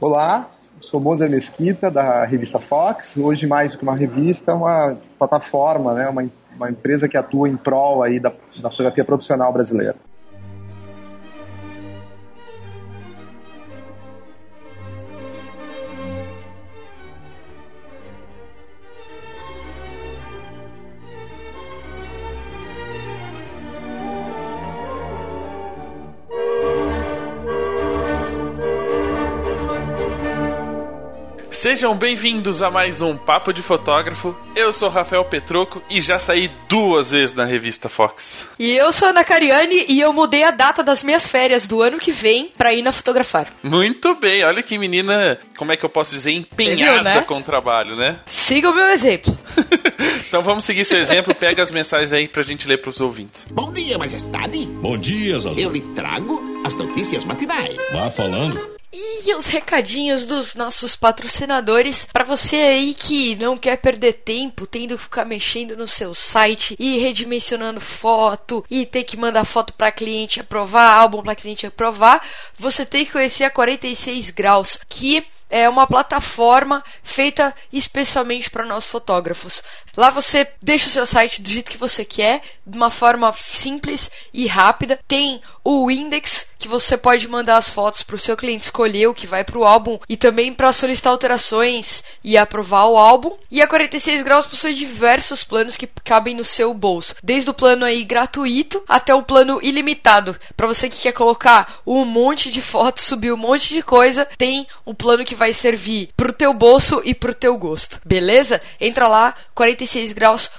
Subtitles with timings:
[0.00, 0.50] Olá,
[0.80, 3.16] sou Moza Mesquita, da revista Fox.
[3.16, 6.08] Hoje, mais do que uma revista, uma plataforma, né?
[6.08, 9.94] uma, uma empresa que atua em prol aí da, da fotografia profissional brasileira.
[31.74, 34.36] Sejam bem-vindos a mais um Papo de Fotógrafo.
[34.54, 38.46] Eu sou Rafael Petroco e já saí duas vezes na revista Fox.
[38.56, 41.98] E eu sou Ana Cariani e eu mudei a data das minhas férias do ano
[41.98, 43.52] que vem pra ir na fotografar.
[43.60, 47.20] Muito bem, olha que menina, como é que eu posso dizer, empenhada viu, né?
[47.22, 48.20] com o trabalho, né?
[48.24, 49.36] Siga o meu exemplo.
[50.28, 53.48] então vamos seguir seu exemplo, pega as mensagens aí pra gente ler pros ouvintes.
[53.50, 54.64] Bom dia, majestade.
[54.64, 55.60] Bom dia, Zazu.
[55.60, 57.78] Eu lhe trago as notícias matinais.
[57.92, 58.74] Vá falando.
[58.96, 64.96] E os recadinhos dos nossos patrocinadores para você aí que não quer perder tempo tendo
[64.96, 69.90] que ficar mexendo no seu site e redimensionando foto e ter que mandar foto para
[69.90, 72.24] cliente aprovar, álbum para cliente aprovar,
[72.56, 78.86] você tem que conhecer a 46 graus, que é uma plataforma feita especialmente para nós
[78.86, 79.62] fotógrafos.
[79.96, 84.10] Lá você deixa o seu site do jeito que você quer, de uma forma simples
[84.32, 84.98] e rápida.
[85.06, 89.14] Tem o index que você pode mandar as fotos para o seu cliente escolher o
[89.14, 93.36] que vai para o álbum e também para solicitar alterações e aprovar o álbum.
[93.50, 97.84] E a 46 graus possui diversos planos que cabem no seu bolso, desde o plano
[97.84, 100.36] aí gratuito até o plano ilimitado.
[100.56, 104.66] Para você que quer colocar um monte de fotos, subir um monte de coisa, tem
[104.86, 108.00] um plano que vai servir pro teu bolso e pro teu gosto.
[108.04, 108.60] Beleza?
[108.80, 110.50] Entra lá 46 graus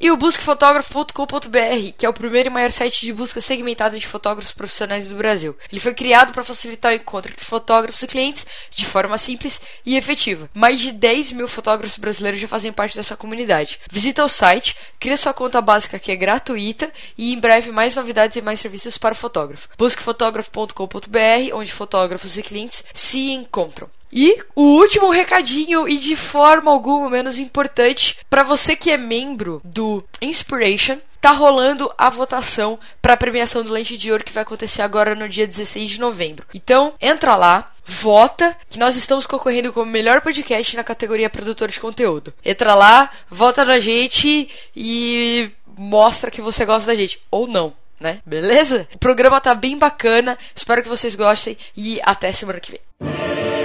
[0.00, 4.50] e o busquefotógrafo.com.br, que é o primeiro e maior site de busca segmentada de fotógrafos
[4.50, 5.54] profissionais do Brasil.
[5.70, 9.94] Ele foi criado para facilitar o encontro entre fotógrafos e clientes de forma simples e
[9.94, 10.48] efetiva.
[10.54, 13.78] Mais de 10 mil fotógrafos brasileiros já fazem parte dessa comunidade.
[13.90, 18.38] Visita o site, cria sua conta básica que é gratuita e em breve mais novidades
[18.38, 19.68] e mais serviços para o fotógrafo.
[19.76, 23.90] Busquefotógrafo.com.br, onde fotógrafos e clientes se encontram.
[24.12, 29.60] E o último recadinho, e de forma alguma menos importante, para você que é membro
[29.64, 34.42] do Inspiration, tá rolando a votação para a premiação do Lente de Ouro que vai
[34.42, 36.46] acontecer agora no dia 16 de novembro.
[36.54, 41.78] Então, entra lá, vota, que nós estamos concorrendo como melhor podcast na categoria produtor de
[41.78, 42.32] conteúdo.
[42.44, 47.74] Entra lá, vota na gente e mostra que você gosta da gente ou não.
[48.00, 48.20] Né?
[48.24, 48.88] Beleza?
[48.94, 50.38] O programa tá bem bacana.
[50.56, 53.59] Espero que vocês gostem e até semana que vem.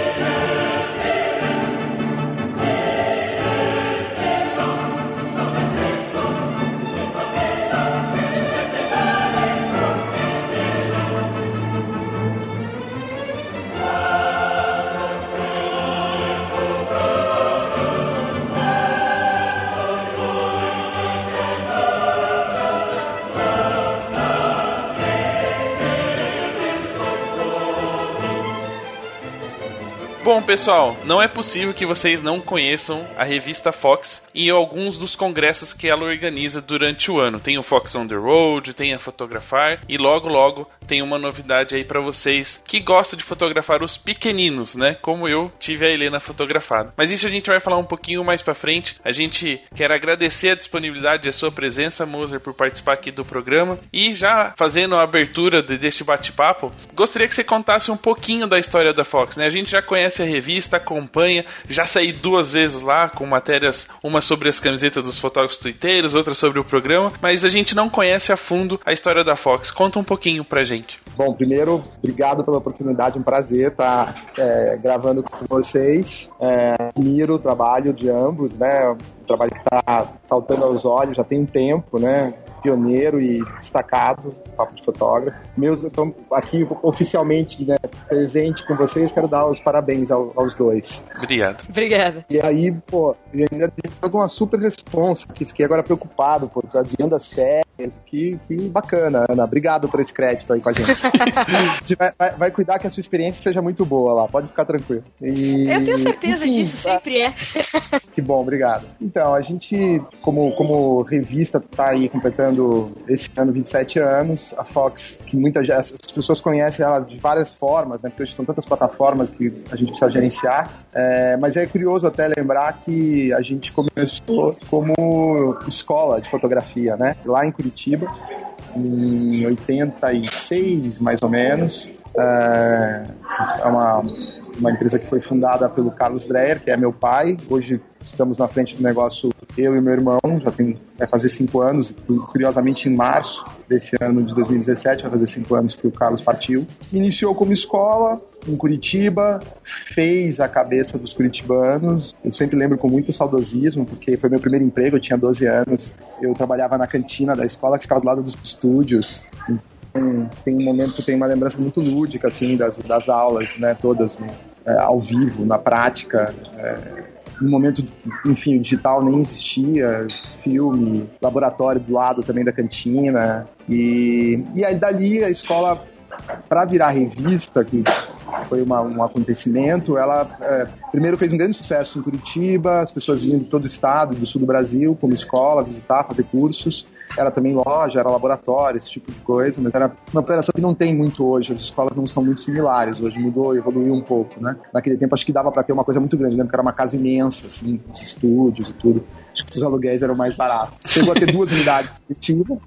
[30.26, 35.16] Bom, pessoal, não é possível que vocês não conheçam a revista Fox e alguns dos
[35.16, 37.40] congressos que ela organiza durante o ano.
[37.40, 41.76] Tem o Fox on the Road, tem a Fotografar e logo logo tem uma novidade
[41.76, 44.96] aí para vocês que gostam de fotografar os pequeninos, né?
[45.00, 46.92] Como eu tive a Helena fotografada.
[46.98, 48.98] Mas isso a gente vai falar um pouquinho mais para frente.
[49.04, 53.24] A gente quer agradecer a disponibilidade e a sua presença, Moser, por participar aqui do
[53.24, 58.48] programa e já fazendo a abertura de, deste bate-papo, gostaria que você contasse um pouquinho
[58.48, 59.46] da história da Fox, né?
[59.46, 64.22] A gente já conhece a revista, acompanha, já saí duas vezes lá com matérias, uma
[64.22, 68.32] sobre as camisetas dos fotógrafos twitteiros, outra sobre o programa, mas a gente não conhece
[68.32, 69.72] a fundo a história da Fox.
[69.72, 71.00] Conta um pouquinho pra gente.
[71.16, 76.30] Bom, primeiro, obrigado pela oportunidade, um prazer estar é, gravando com vocês.
[76.40, 78.96] É, admiro o trabalho de ambos, né?
[79.26, 82.36] Um trabalho que está saltando aos olhos já tem um tempo, né?
[82.62, 85.52] Pioneiro e destacado, papo de fotógrafo.
[85.58, 87.78] Meus estão aqui oficialmente né,
[88.08, 91.04] presente com vocês, quero dar os parabéns ao, aos dois.
[91.18, 91.64] Obrigado.
[91.68, 92.26] Obrigada.
[92.30, 97.16] E aí, pô, eu ainda tenho uma super responsa, que fiquei agora preocupado, por adiando
[97.16, 97.66] as férias,
[98.06, 99.44] que, que bacana, Ana.
[99.44, 101.96] Obrigado por esse crédito aí com a gente.
[101.98, 105.04] vai, vai, cuidar que a sua experiência seja muito boa lá, pode ficar tranquilo.
[105.22, 107.34] E, eu tenho certeza enfim, disso, sempre é.
[108.14, 108.86] que bom, obrigado.
[109.02, 114.56] Então, a gente, como, como revista, tá aí completando esse ano 27 anos.
[114.58, 118.10] A Fox, que muitas as pessoas conhecem ela de várias formas, né?
[118.10, 120.70] Porque hoje são tantas plataformas que a gente precisa gerenciar.
[120.94, 127.16] É, mas é curioso até lembrar que a gente começou como escola de fotografia, né?
[127.26, 127.65] Lá em Curitiba,
[128.76, 131.90] em 86, mais ou menos.
[132.18, 133.06] É,
[133.62, 134.04] é uma
[134.60, 137.38] uma empresa que foi fundada pelo Carlos Dreyer, que é meu pai.
[137.50, 141.62] Hoje estamos na frente do negócio eu e meu irmão, já tem vai fazer cinco
[141.62, 141.94] anos,
[142.32, 146.66] curiosamente em março desse ano de 2017, vai fazer cinco anos que o Carlos partiu.
[146.92, 152.14] Iniciou como escola em Curitiba, fez a cabeça dos curitibanos.
[152.24, 155.94] Eu sempre lembro com muito saudosismo, porque foi meu primeiro emprego, eu tinha 12 anos.
[156.22, 159.26] Eu trabalhava na cantina da escola que ficava do lado dos estúdios.
[159.50, 164.20] Então, tem um momento, tem uma lembrança muito lúdica, assim, das, das aulas, né, todas
[164.20, 164.28] né,
[164.80, 166.34] ao vivo, na prática.
[166.58, 167.84] É, no momento,
[168.26, 170.08] enfim, o digital nem existia,
[170.42, 173.46] filme, laboratório do lado também da cantina.
[173.68, 175.84] E, e aí dali a escola,
[176.48, 177.84] para virar revista, que
[178.48, 179.98] foi uma, um acontecimento.
[179.98, 183.68] Ela é, primeiro fez um grande sucesso em Curitiba, as pessoas vinham de todo o
[183.68, 186.88] estado, do sul do Brasil, como escola, visitar, fazer cursos.
[187.18, 190.74] Era também loja, era laboratório, esse tipo de coisa, mas era uma operação que não
[190.74, 191.54] tem muito hoje.
[191.54, 193.02] As escolas não são muito similares.
[193.02, 194.56] Hoje mudou, evoluiu um pouco, né?
[194.74, 196.74] Naquele tempo acho que dava para ter uma coisa muito grande, lembro que era uma
[196.74, 199.06] casa imensa, assim, os estúdios e tudo.
[199.36, 200.80] Acho que os aluguéis eram mais baratos.
[200.88, 202.58] Chegou a ter duas unidades efetivas.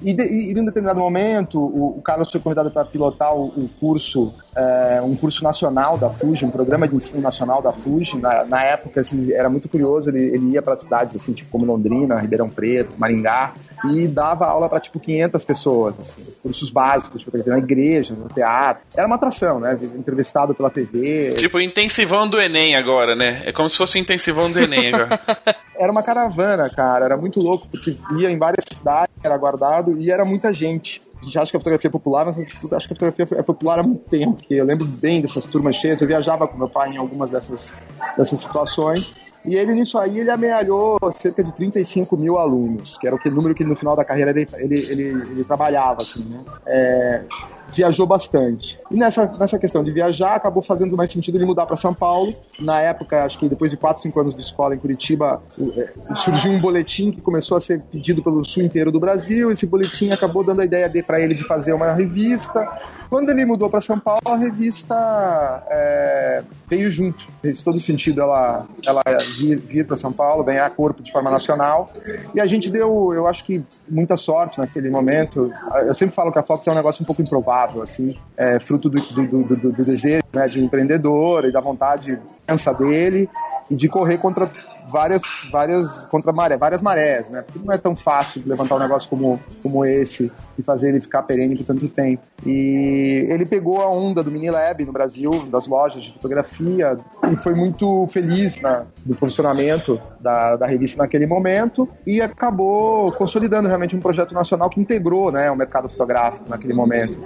[0.00, 3.46] E, de, e, em um determinado momento, o, o Carlos foi convidado para pilotar o,
[3.46, 8.18] o curso, é, um curso nacional da Fuji, um programa de ensino nacional da Fuji.
[8.18, 11.64] Na, na época, assim, era muito curioso, ele, ele ia para cidades assim, tipo como
[11.64, 13.52] Londrina, Ribeirão Preto, Maringá,
[13.90, 18.84] e dava aula para tipo 500 pessoas, assim, cursos básicos, na igreja, no teatro.
[18.96, 19.76] Era uma atração, né?
[19.96, 21.34] Entrevistado pela TV.
[21.36, 23.42] Tipo, intensivão do Enem agora, né?
[23.44, 25.20] É como se fosse o intensivão do Enem agora.
[25.82, 30.10] era uma caravana, cara, era muito louco, porque ia em várias cidades, era guardado e
[30.10, 31.00] era muita gente.
[31.20, 33.78] A gente acha que a fotografia é popular, mas acho que a fotografia é popular
[33.78, 36.90] há muito tempo, porque eu lembro bem dessas turmas cheias, eu viajava com meu pai
[36.90, 37.74] em algumas dessas,
[38.16, 43.16] dessas situações, e ele, nisso aí, ele amealhou cerca de 35 mil alunos, que era
[43.16, 46.44] o número que no final da carreira ele, ele, ele, ele trabalhava, assim, né?
[46.66, 47.22] É,
[47.72, 48.78] viajou bastante.
[48.90, 52.34] E nessa, nessa questão de viajar, acabou fazendo mais sentido ele mudar para São Paulo.
[52.60, 56.52] Na época, acho que depois de 4, 5 anos de escola em Curitiba, é, surgiu
[56.52, 59.50] um boletim que começou a ser pedido pelo sul inteiro do Brasil.
[59.50, 62.68] Esse boletim acabou dando a ideia para ele de fazer uma revista.
[63.08, 67.26] Quando ele mudou para São Paulo, a revista é, veio junto.
[67.40, 69.02] Fez todo sentido ela, ela
[69.38, 71.90] vir, vir para São Paulo, ganhar corpo de forma nacional.
[72.34, 75.50] E a gente deu, eu acho que, muita sorte naquele momento.
[75.86, 78.88] Eu sempre falo que a Fox é um negócio um pouco improvável assim, é, fruto
[78.88, 82.18] do, do, do, do desejo né, de um empreendedor e da vontade
[82.48, 83.28] imensa dele
[83.70, 84.50] e de correr contra
[84.88, 87.42] várias, várias contra maré, várias marés, né?
[87.42, 91.22] Porque não é tão fácil levantar um negócio como, como esse e fazer ele ficar
[91.22, 92.22] perene por tanto tempo.
[92.44, 96.98] E ele pegou a onda do Mini Lab no Brasil, das lojas de fotografia,
[97.30, 103.68] e foi muito feliz na, do funcionamento da, da revista naquele momento e acabou consolidando
[103.68, 107.18] realmente um projeto nacional que integrou né, o mercado fotográfico naquele momento.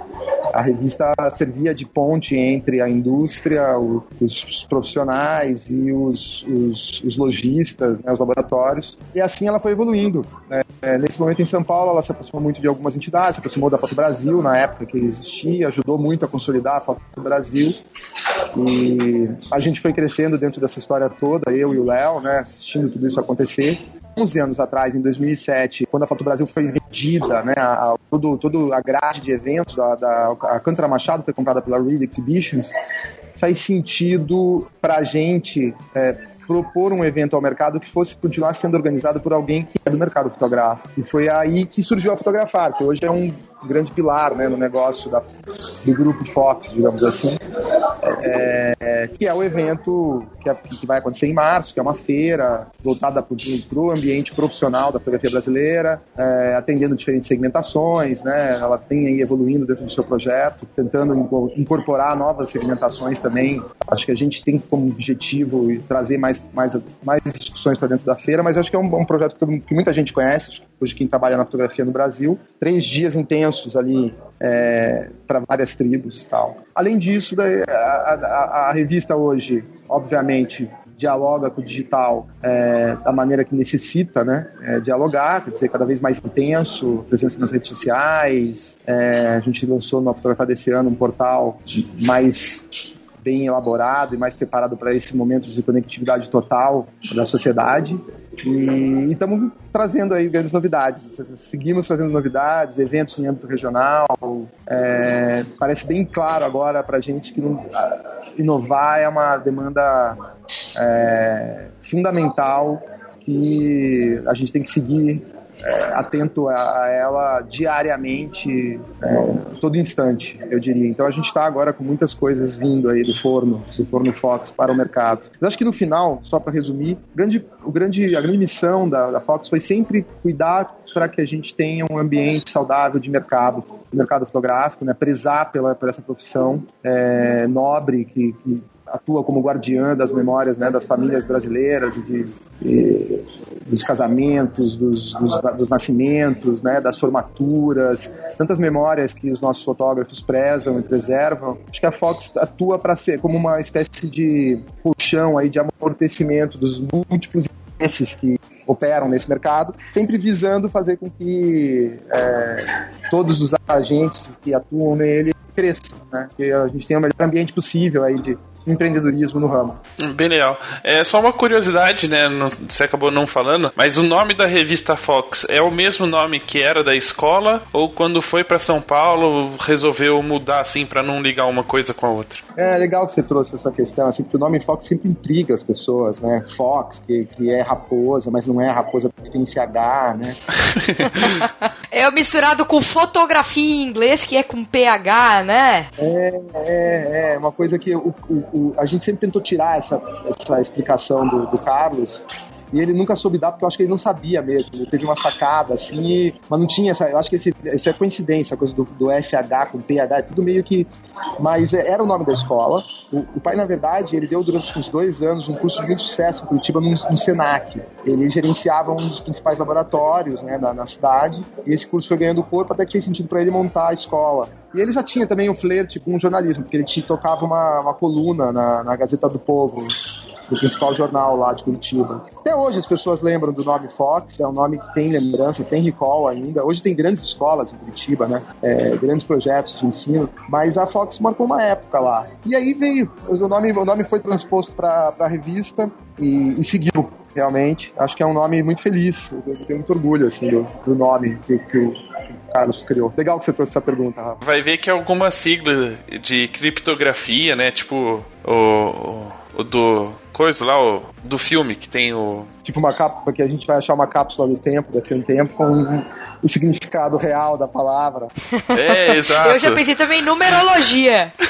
[0.53, 7.17] A revista servia de ponte entre a indústria, o, os profissionais e os, os, os
[7.17, 7.46] lojistas,
[8.03, 8.97] né, os laboratórios.
[9.13, 10.25] E assim ela foi evoluindo.
[10.49, 10.61] Né?
[10.81, 13.69] É, nesse momento em São Paulo, ela se aproximou muito de algumas entidades, se aproximou
[13.69, 17.73] da Foto Brasil na época que existia, ajudou muito a consolidar a Foto Brasil.
[18.55, 22.89] E a gente foi crescendo dentro dessa história toda, eu e o Léo, né, assistindo
[22.89, 23.79] tudo isso acontecer.
[24.19, 28.37] 11 anos atrás, em 2007, quando a Foto Brasil foi vendida, né, a, a, todo,
[28.37, 32.71] todo a grade de eventos da, da a Cantora Machado foi comprada pela Reed Exhibitions,
[33.35, 36.17] faz sentido para a gente é,
[36.47, 39.97] propor um evento ao mercado que fosse continuar sendo organizado por alguém que é do
[39.97, 40.89] mercado fotográfico.
[40.97, 43.33] E foi aí que surgiu a Fotografar, que hoje é um
[43.65, 45.21] grande pilar né, no negócio da,
[45.85, 47.37] do grupo Fox, digamos assim,
[48.21, 51.95] é, que é o evento que, é, que, vai acontecer em março, que é uma
[51.95, 58.77] feira voltada para o ambiente profissional da fotografia brasileira, é, atendendo diferentes segmentações, né, ela
[58.77, 61.15] tem aí evoluindo dentro do seu projeto, tentando
[61.55, 63.61] incorporar novas segmentações também.
[63.87, 68.15] Acho que a gente tem como objetivo trazer mais, mais, mais discussões para dentro da
[68.15, 71.07] feira, mas acho que é um, um projeto que, que muita gente conhece, hoje quem
[71.07, 72.37] trabalha na fotografia no Brasil.
[72.59, 76.57] Três dias intensos ali é, para várias tribos tal.
[76.73, 83.43] Além disso, a, a, a, revista hoje, obviamente, dialoga com o digital é, da maneira
[83.43, 84.49] que necessita, né?
[84.61, 88.77] É, dialogar, quer dizer, cada vez mais intenso, presença nas redes sociais.
[88.85, 91.59] É, a gente lançou no Fotografia desse ano um portal
[92.03, 92.96] mais
[93.27, 97.99] bem elaborado e mais preparado para esse momento de conectividade total da sociedade.
[98.45, 101.21] E estamos trazendo aí grandes novidades.
[101.35, 104.05] Seguimos trazendo novidades, eventos em âmbito regional.
[104.65, 107.43] É, parece bem claro agora para a gente que
[108.37, 110.17] inovar é uma demanda
[110.79, 112.81] é, fundamental
[113.19, 115.21] que a gente tem que seguir
[115.63, 119.15] é, atento a, a, ela diariamente, é,
[119.59, 120.87] todo instante, eu diria.
[120.87, 124.51] Então a gente está agora com muitas coisas vindo aí do forno, do forno Fox
[124.51, 125.29] para o mercado.
[125.39, 129.11] Mas acho que no final, só para resumir, grande, o grande, a grande missão da,
[129.11, 133.63] da Fox foi sempre cuidar para que a gente tenha um ambiente saudável de mercado,
[133.91, 139.41] de mercado fotográfico, né, prezar pela, por essa profissão é, nobre que, que atua como
[139.41, 142.25] guardiã das memórias né, das famílias brasileiras, de,
[143.65, 150.21] dos casamentos, dos, dos, dos, nascimentos, né, das formaturas, tantas memórias que os nossos fotógrafos
[150.21, 151.57] prezam e preservam.
[151.69, 156.57] Acho que a Fox atua para ser como uma espécie de colchão aí de amortecimento
[156.57, 157.47] dos múltiplos
[157.79, 164.53] esses que operam nesse mercado, sempre visando fazer com que é, todos os agentes que
[164.53, 166.27] atuam nele cresçam, né?
[166.35, 169.77] Que a gente tenha o melhor ambiente possível aí de empreendedorismo no ramo.
[170.15, 170.57] Bem legal.
[170.83, 172.27] É só uma curiosidade, né?
[172.29, 176.39] Não, você acabou não falando, mas o nome da revista Fox é o mesmo nome
[176.39, 181.21] que era da escola ou quando foi para São Paulo resolveu mudar assim para não
[181.21, 182.39] ligar uma coisa com a outra?
[182.55, 185.63] É legal que você trouxe essa questão, assim, porque o nome Fox sempre intriga as
[185.63, 186.43] pessoas, né?
[186.55, 190.35] Fox, que, que é raposa, mas não é raposa porque tem CH, né?
[191.91, 195.87] é misturado com fotografia em inglês, que é com PH, né?
[195.97, 200.01] É, é, é uma coisa que o, o o, a gente sempre tentou tirar essa,
[200.25, 202.25] essa explicação do, do Carlos
[202.71, 204.69] e ele nunca soube dar porque eu acho que ele não sabia mesmo.
[204.73, 207.09] Ele teve uma sacada assim, mas não tinha essa.
[207.09, 210.21] Eu acho que esse, isso é coincidência, a coisa do, do FH com PH, é
[210.21, 210.85] tudo meio que.
[211.39, 212.81] Mas é, era o nome da escola.
[213.11, 216.01] O, o, pai, na verdade, ele deu durante uns dois anos um curso de muito
[216.01, 217.81] sucesso em Curitiba no, no Senac.
[218.05, 222.43] Ele gerenciava um dos principais laboratórios né, na, na cidade e esse curso foi ganhando
[222.43, 224.49] corpo até que fez sentido para ele montar a escola.
[224.73, 227.93] E ele já tinha também um flerte com o jornalismo, porque ele tocava uma, uma
[227.93, 229.77] coluna na, na Gazeta do Povo,
[230.49, 232.25] do principal jornal lá de Curitiba.
[232.37, 235.81] Até hoje as pessoas lembram do nome Fox, é um nome que tem lembrança, tem
[235.81, 236.63] recall ainda.
[236.63, 238.41] Hoje tem grandes escolas em Curitiba, né?
[238.61, 242.27] É, grandes projetos de ensino, mas a Fox marcou uma época lá.
[242.45, 247.09] E aí veio, o nome, o nome foi transposto para a revista e, e seguiu
[247.35, 247.93] realmente.
[247.97, 249.31] Acho que é um nome muito feliz.
[249.45, 251.91] Eu tenho muito orgulho assim, do, do nome que, que, o
[252.51, 253.13] Carlos criou.
[253.15, 254.43] Legal que você trouxe essa pergunta, Rafa.
[254.43, 257.71] Vai ver que é alguma sigla de criptografia, né?
[257.71, 262.45] Tipo o, o do coisa lá, o, do filme que tem o.
[262.61, 265.21] Tipo uma cápsula que a gente vai achar uma cápsula do tempo daqui a um
[265.23, 266.03] tempo com
[266.43, 268.27] o significado real da palavra.
[268.69, 269.49] É, exato.
[269.49, 271.33] Eu já pensei também em numerologia.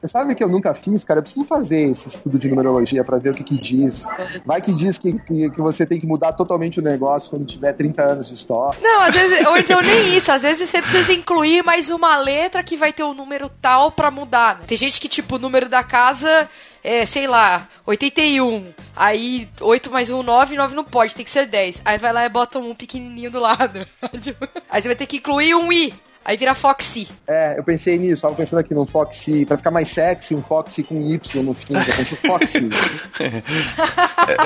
[0.00, 1.18] Você sabe que eu nunca fiz, cara?
[1.18, 4.06] Eu preciso fazer esse estudo de numerologia para ver o que, que diz.
[4.46, 7.72] Vai que diz que, que, que, você tem que mudar totalmente o negócio quando tiver
[7.72, 8.78] 30 anos de história.
[8.80, 10.30] Não, às vezes, ou então nem isso.
[10.30, 14.08] Às vezes você precisa incluir mais uma letra que vai ter um número tal para
[14.08, 14.58] mudar.
[14.58, 14.64] Né?
[14.68, 16.48] Tem gente que, tipo, o número da casa
[16.82, 18.72] é, sei lá, 81.
[18.94, 21.82] Aí 8 mais 1, 9, 9 não pode, tem que ser 10.
[21.84, 23.86] Aí vai lá e bota um pequenininho do lado.
[24.68, 25.94] Aí você vai ter que incluir um I.
[26.28, 27.08] Aí vira Foxy.
[27.26, 30.82] É, eu pensei nisso, tava pensando aqui num Foxy, pra ficar mais sexy, um Foxy
[30.82, 32.68] com Y no fim, eu pensei Foxy.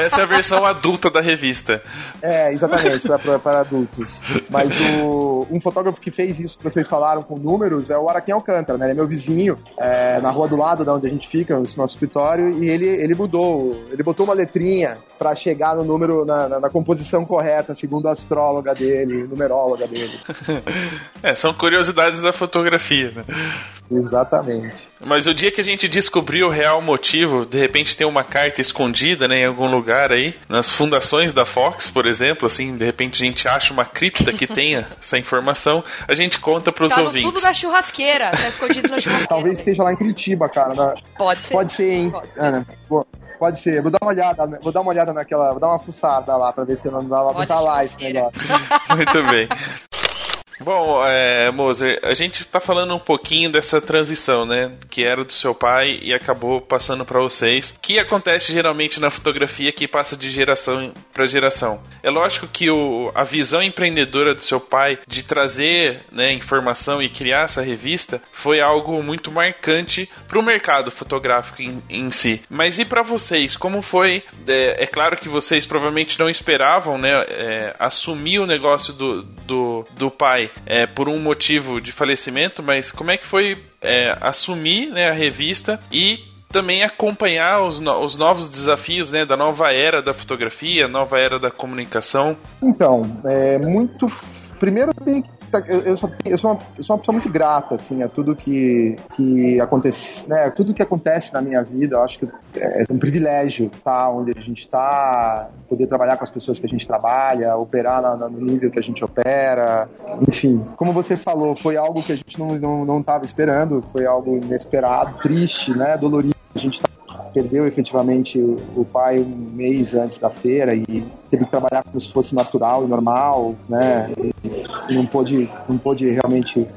[0.01, 1.83] Essa é a versão adulta da revista.
[2.23, 3.09] É, exatamente,
[3.43, 4.23] para adultos.
[4.49, 8.33] Mas o, um fotógrafo que fez isso que vocês falaram com números é o Araquém
[8.33, 8.85] Alcântara, né?
[8.85, 11.63] Ele é meu vizinho, é, na rua do lado da onde a gente fica, no
[11.63, 16.49] nosso escritório, e ele, ele mudou, ele botou uma letrinha para chegar no número, na,
[16.49, 20.19] na, na, composição correta, segundo a astróloga dele, numeróloga dele.
[21.23, 23.25] é, são curiosidades da fotografia, né?
[23.89, 24.91] Exatamente.
[24.99, 28.61] Mas o dia que a gente descobriu o real motivo, de repente tem uma carta
[28.61, 33.23] escondida, né, em algum lugar aí, nas fundações da Fox, por exemplo, assim, de repente
[33.23, 37.01] a gente acha uma cripta que tenha essa informação, a gente conta para os tá
[37.01, 37.31] ouvintes.
[37.31, 39.29] Tudo da churrasqueira, tá escondido na churrasqueira.
[39.29, 40.75] Talvez esteja lá em Curitiba, cara.
[40.75, 40.95] Na...
[41.17, 41.53] Pode ser.
[41.53, 42.29] Pode ser, hein, Pode.
[42.37, 42.67] Ana.
[43.43, 43.83] Pode ser.
[43.83, 46.63] Vou dar uma olhada, vou dar uma olhada naquela, vou dar uma fuçada lá pra
[46.63, 48.41] ver se não dá lá, não tá lá esse negócio.
[48.95, 49.49] Muito bem.
[50.61, 54.73] Bom, é, Moser, a gente está falando um pouquinho dessa transição, né?
[54.91, 57.77] Que era do seu pai e acabou passando para vocês.
[57.83, 61.83] Que acontece geralmente na fotografia que passa de geração para geração.
[62.03, 67.09] É lógico que o, a visão empreendedora do seu pai de trazer né, informação e
[67.09, 72.43] criar essa revista foi algo muito marcante para o mercado fotográfico em, em, si.
[72.49, 73.57] Mas e para vocês?
[73.57, 74.23] Como foi?
[74.47, 77.11] É, é, claro que vocês provavelmente não esperavam, né?
[77.29, 82.91] É, assumir o negócio do, do, do pai é, por um motivo de falecimento, mas
[82.91, 86.19] como é que foi é, assumir né, a revista e
[86.51, 91.39] também acompanhar os, no os novos desafios né, da nova era da fotografia, nova era
[91.39, 92.37] da comunicação?
[92.63, 94.07] Então, é muito.
[94.61, 95.29] Primeiro tem tá,
[95.69, 98.35] eu, eu, sou, eu, sou uma, eu sou uma pessoa muito grata, assim, a tudo
[98.37, 100.51] que, que acontece, né?
[100.51, 104.33] Tudo que acontece na minha vida, eu acho que é um privilégio estar tá, onde
[104.37, 108.41] a gente está, poder trabalhar com as pessoas que a gente trabalha, operar na, no
[108.41, 109.89] nível que a gente opera,
[110.27, 110.65] enfim.
[110.77, 114.37] Como você falou, foi algo que a gente não estava não, não esperando, foi algo
[114.37, 115.97] inesperado, triste, né?
[115.97, 116.33] Dolorido.
[116.55, 116.83] A gente
[117.33, 122.13] perdeu efetivamente o, pai um mês antes da feira e teve que trabalhar como se
[122.13, 124.11] fosse natural e normal, né?
[124.91, 126.69] Não pôde, não pôde realmente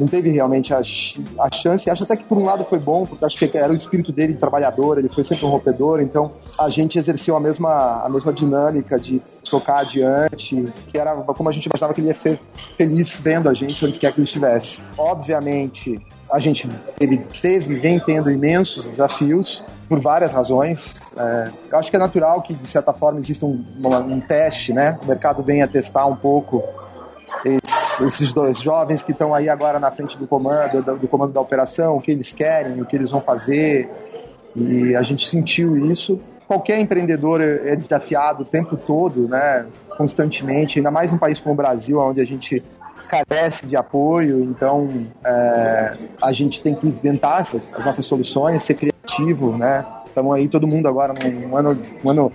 [0.00, 1.90] não teve realmente a, a chance.
[1.90, 4.34] Acho até que por um lado foi bom, porque acho que era o espírito dele
[4.34, 8.98] trabalhador, ele foi sempre um rompedor, então a gente exerceu a mesma, a mesma dinâmica
[8.98, 12.40] de tocar adiante, que era como a gente imaginava que ele ia ser
[12.76, 14.82] feliz vendo a gente onde quer que ele estivesse.
[14.96, 15.98] Obviamente,
[16.32, 20.94] a gente teve, teve vem tendo imensos desafios por várias razões.
[21.16, 23.64] É, eu acho que é natural que, de certa forma, exista um,
[24.08, 24.98] um, teste, né?
[25.02, 26.62] O mercado venha testar um pouco
[27.44, 31.32] esses, esses dois jovens que estão aí agora na frente do comando, do, do, comando
[31.32, 33.90] da operação, o que eles querem, o que eles vão fazer.
[34.54, 36.20] E a gente sentiu isso.
[36.46, 39.66] Qualquer empreendedor é desafiado o tempo todo, né?
[39.96, 42.62] Constantemente, ainda mais num país como o Brasil, onde a gente
[43.08, 44.88] carece de apoio, então
[45.24, 49.84] é, a gente tem que inventar as, as nossas soluções, ser criativo, né?
[50.06, 52.32] Estamos aí todo mundo agora num ano, um ano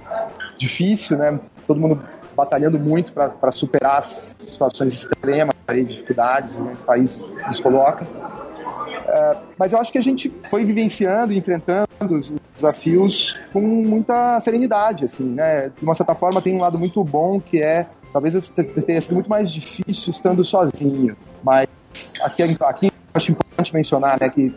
[0.58, 1.40] difícil, né?
[1.66, 2.02] Todo mundo
[2.36, 8.06] batalhando muito para superar as situações extremas, aí, dificuldades né, que o país nos coloca.
[9.08, 15.06] É, mas eu acho que a gente foi vivenciando, enfrentando os desafios com muita serenidade,
[15.06, 15.70] assim, né?
[15.70, 19.30] De uma certa forma tem um lado muito bom que é, talvez tenha sido muito
[19.30, 21.68] mais difícil estando sozinho, mas
[22.24, 24.54] aqui, aqui acho importante mencionar, né, que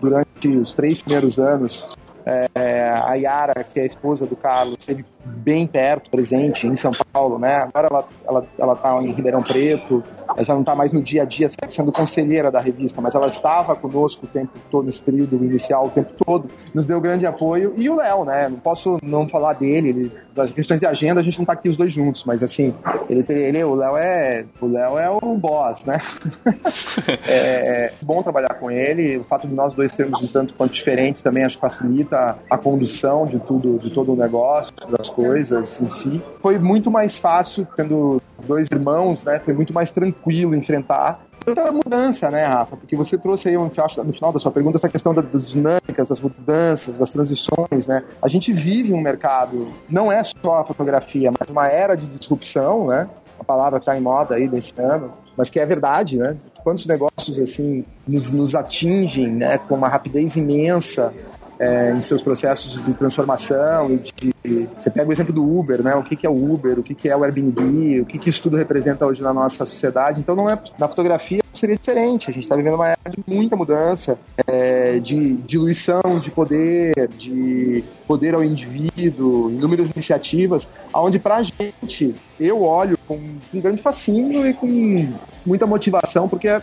[0.00, 1.88] durante os três primeiros anos
[2.24, 6.92] é, a Yara, que é a esposa do Carlos, esteve bem perto, presente em São
[7.12, 7.56] Paulo, né?
[7.56, 11.22] Agora ela ela ela está em Ribeirão Preto, ela já não está mais no dia
[11.22, 15.36] a dia sendo conselheira da revista, mas ela estava conosco o tempo todo nesse período
[15.36, 18.48] inicial, o tempo todo, nos deu grande apoio e o Léo, né?
[18.48, 21.68] Não posso não falar dele, ele, das questões de agenda a gente não está aqui
[21.68, 22.74] os dois juntos, mas assim
[23.08, 25.98] ele, ele o Léo é o Léo é o boss, né?
[27.26, 30.72] é, é bom trabalhar com ele, o fato de nós dois sermos um tanto quanto
[30.72, 35.80] diferentes também acho que facilita a condução de tudo, de todo o negócio, das coisas
[35.80, 36.22] em si.
[36.42, 39.40] Foi muito mais fácil, tendo dois irmãos, né?
[39.40, 42.76] Foi muito mais tranquilo enfrentar tanta mudança, né, Rafa?
[42.76, 46.98] Porque você trouxe aí no final da sua pergunta essa questão das dinâmicas, das mudanças,
[46.98, 48.02] das transições, né?
[48.20, 52.88] A gente vive um mercado, não é só a fotografia, mas uma era de disrupção,
[52.88, 53.08] né?
[53.38, 56.36] A palavra que está em moda aí desse ano, mas que é verdade, né?
[56.64, 61.12] Quantos negócios assim nos, nos atingem, né, com uma rapidez imensa
[61.58, 65.94] é, em seus processos de transformação e de, você pega o exemplo do Uber, né?
[65.94, 68.28] O que, que é o Uber, o que, que é o Airbnb, o que, que
[68.28, 70.20] isso tudo representa hoje na nossa sociedade.
[70.20, 72.30] Então não é na fotografia seria diferente.
[72.30, 77.82] A gente está vivendo uma era de muita mudança, é, de diluição de poder, de
[78.06, 84.46] poder ao indivíduo, inúmeras iniciativas, onde para a gente eu olho com um grande fascínio
[84.46, 85.14] e com
[85.44, 86.62] muita motivação, porque é,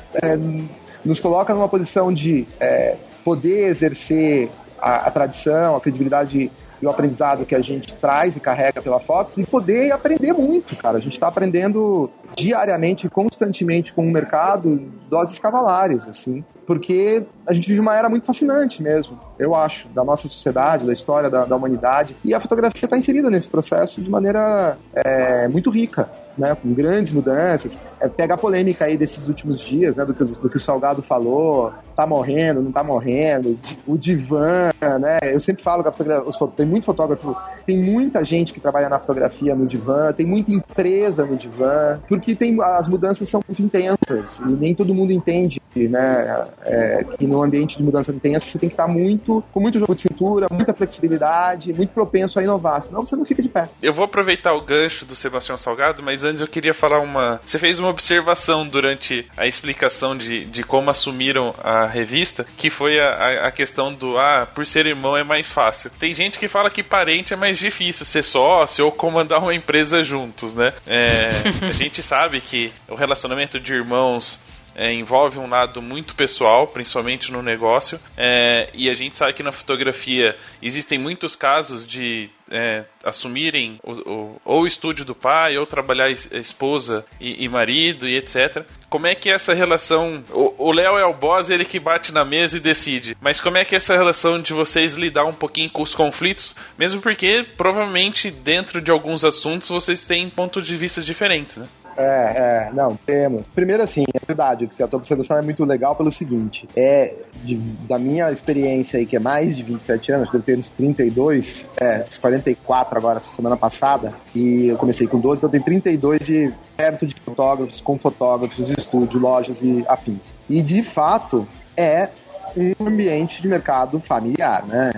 [1.04, 4.50] nos coloca numa posição de é, poder exercer
[4.84, 9.00] a, a tradição, a credibilidade e o aprendizado que a gente traz e carrega pela
[9.00, 10.98] Fox e poder aprender muito, cara.
[10.98, 17.70] A gente está aprendendo diariamente, constantemente com o mercado, doses cavalares, assim, porque a gente
[17.70, 21.56] vive uma era muito fascinante mesmo, eu acho, da nossa sociedade, da história da, da
[21.56, 26.74] humanidade, e a fotografia está inserida nesse processo de maneira é, muito rica né, com
[26.74, 27.78] grandes mudanças.
[28.00, 31.02] É, pega a polêmica aí desses últimos dias, né, do que, do que o Salgado
[31.02, 36.48] falou, tá morrendo, não tá morrendo, o divã, né, eu sempre falo que a fotografia,
[36.56, 41.26] tem muito fotógrafo, tem muita gente que trabalha na fotografia no divã, tem muita empresa
[41.26, 46.48] no divã, porque tem, as mudanças são muito intensas e nem todo mundo entende, né,
[46.64, 49.94] é, que no ambiente de mudança intensa você tem que estar muito, com muito jogo
[49.94, 53.70] de cintura, muita flexibilidade, muito propenso a inovar, senão você não fica de pé.
[53.82, 57.40] Eu vou aproveitar o gancho do Sebastião Salgado, mas antes eu queria falar uma.
[57.46, 63.00] Você fez uma observação durante a explicação de, de como assumiram a revista, que foi
[63.00, 65.92] a, a questão do ah, por ser irmão é mais fácil.
[66.00, 70.04] Tem gente que fala que parente é mais difícil, ser sócio ou comandar uma empresa
[70.04, 70.74] juntos, né?
[70.86, 71.30] É,
[71.68, 74.40] a gente sabe que o relacionamento de irmãos
[74.76, 79.44] é, envolve um lado muito pessoal, principalmente no negócio, é, e a gente sabe que
[79.44, 85.66] na fotografia existem muitos casos de é, assumirem o, ou o estúdio do pai, ou
[85.66, 88.64] trabalhar esposa e, e, marido e etc.
[88.90, 90.24] Como é que é essa relação.
[90.32, 93.18] O Léo é o boss, ele que bate na mesa e decide.
[93.20, 96.56] Mas como é que é essa relação de vocês lidar um pouquinho com os conflitos?
[96.78, 101.68] Mesmo porque provavelmente dentro de alguns assuntos vocês têm pontos de vista diferentes, né?
[101.98, 103.48] É, é, não, temos.
[103.48, 107.56] Primeiro, assim, é verdade que a tua observação é muito legal pelo seguinte: é de,
[107.56, 112.04] da minha experiência aí, que é mais de 27 anos, eu tenho uns 32, é,
[112.22, 117.16] 44 agora, semana passada, e eu comecei com 12, então tenho 32 de perto de
[117.22, 120.36] fotógrafos, com fotógrafos, estúdio, lojas e afins.
[120.50, 122.10] E de fato, é
[122.56, 124.92] um ambiente de mercado familiar, né?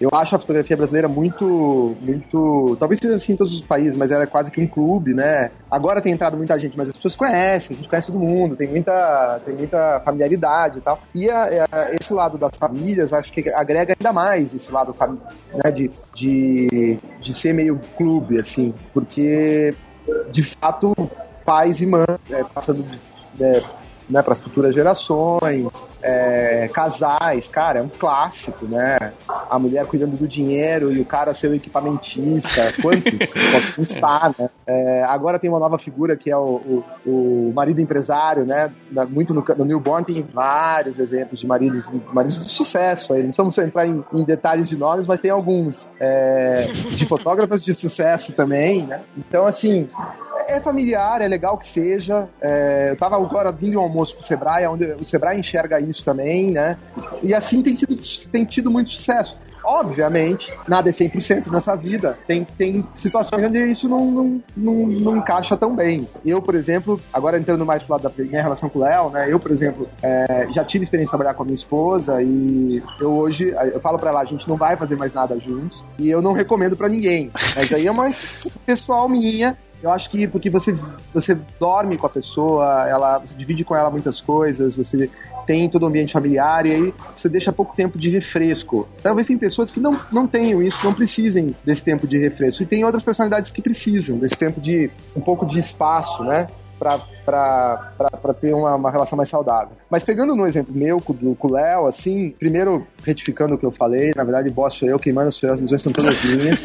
[0.00, 4.10] Eu acho a fotografia brasileira muito, muito, talvez seja assim em todos os países, mas
[4.10, 5.50] ela é quase que um clube, né?
[5.70, 8.68] Agora tem entrado muita gente, mas as pessoas conhecem, a gente conhece todo mundo, tem
[8.68, 11.00] muita, tem muita familiaridade e tal.
[11.14, 14.92] E a, a, esse lado das famílias, acho que agrega ainda mais esse lado
[15.52, 19.74] né, de, de, de ser meio clube, assim, porque
[20.30, 20.92] de fato
[21.44, 22.84] pais e mães é, passando
[23.40, 23.62] é,
[24.08, 29.12] né, para as futuras gerações, é, casais, cara, é um clássico, né?
[29.28, 34.50] A mulher cuidando do dinheiro e o cara ser o equipamentista, quantos posso estar, né?
[34.66, 38.72] É, agora tem uma nova figura que é o, o, o marido empresário, né?
[39.08, 43.56] Muito no, no, Newborn tem vários exemplos de maridos, maridos de sucesso aí, não precisamos
[43.58, 48.86] entrar em, em detalhes de nomes, mas tem alguns é, de fotógrafos de sucesso também,
[48.86, 49.00] né?
[49.16, 49.88] Então, assim,
[50.46, 52.28] é familiar, é legal que seja.
[52.40, 56.04] É, eu tava agora vindo um almoço com o Sebrae, onde o Sebrae enxerga isso
[56.04, 56.78] também, né?
[57.22, 57.96] E assim tem, sido,
[58.30, 59.36] tem tido muito sucesso.
[59.64, 62.18] Obviamente, nada é 100% nessa vida.
[62.26, 66.06] Tem, tem situações onde isso não, não, não, não, encaixa tão bem.
[66.24, 69.26] Eu, por exemplo, agora entrando mais pro lado da minha relação com o Léo, né?
[69.32, 73.12] Eu, por exemplo, é, já tive experiência de trabalhar com a minha esposa e eu
[73.12, 76.20] hoje, eu falo para ela, a gente não vai fazer mais nada juntos e eu
[76.20, 77.30] não recomendo para ninguém.
[77.56, 78.10] Mas aí é uma
[78.66, 80.74] pessoal minha eu acho que porque você,
[81.12, 85.10] você dorme com a pessoa, ela, você divide com ela muitas coisas, você
[85.46, 88.88] tem todo o ambiente familiar e aí você deixa pouco tempo de refresco.
[89.02, 92.62] Talvez tem pessoas que não, não tenham isso, não precisem desse tempo de refresco.
[92.62, 96.48] E tem outras personalidades que precisam desse tempo de um pouco de espaço, né?
[97.24, 99.76] Para ter uma, uma, relação mais saudável.
[99.90, 103.72] Mas pegando no exemplo meu com, com o Léo, assim, primeiro retificando o que eu
[103.72, 106.62] falei, na verdade, boss sou eu, quem manda sou eu, as decisões são todas minhas.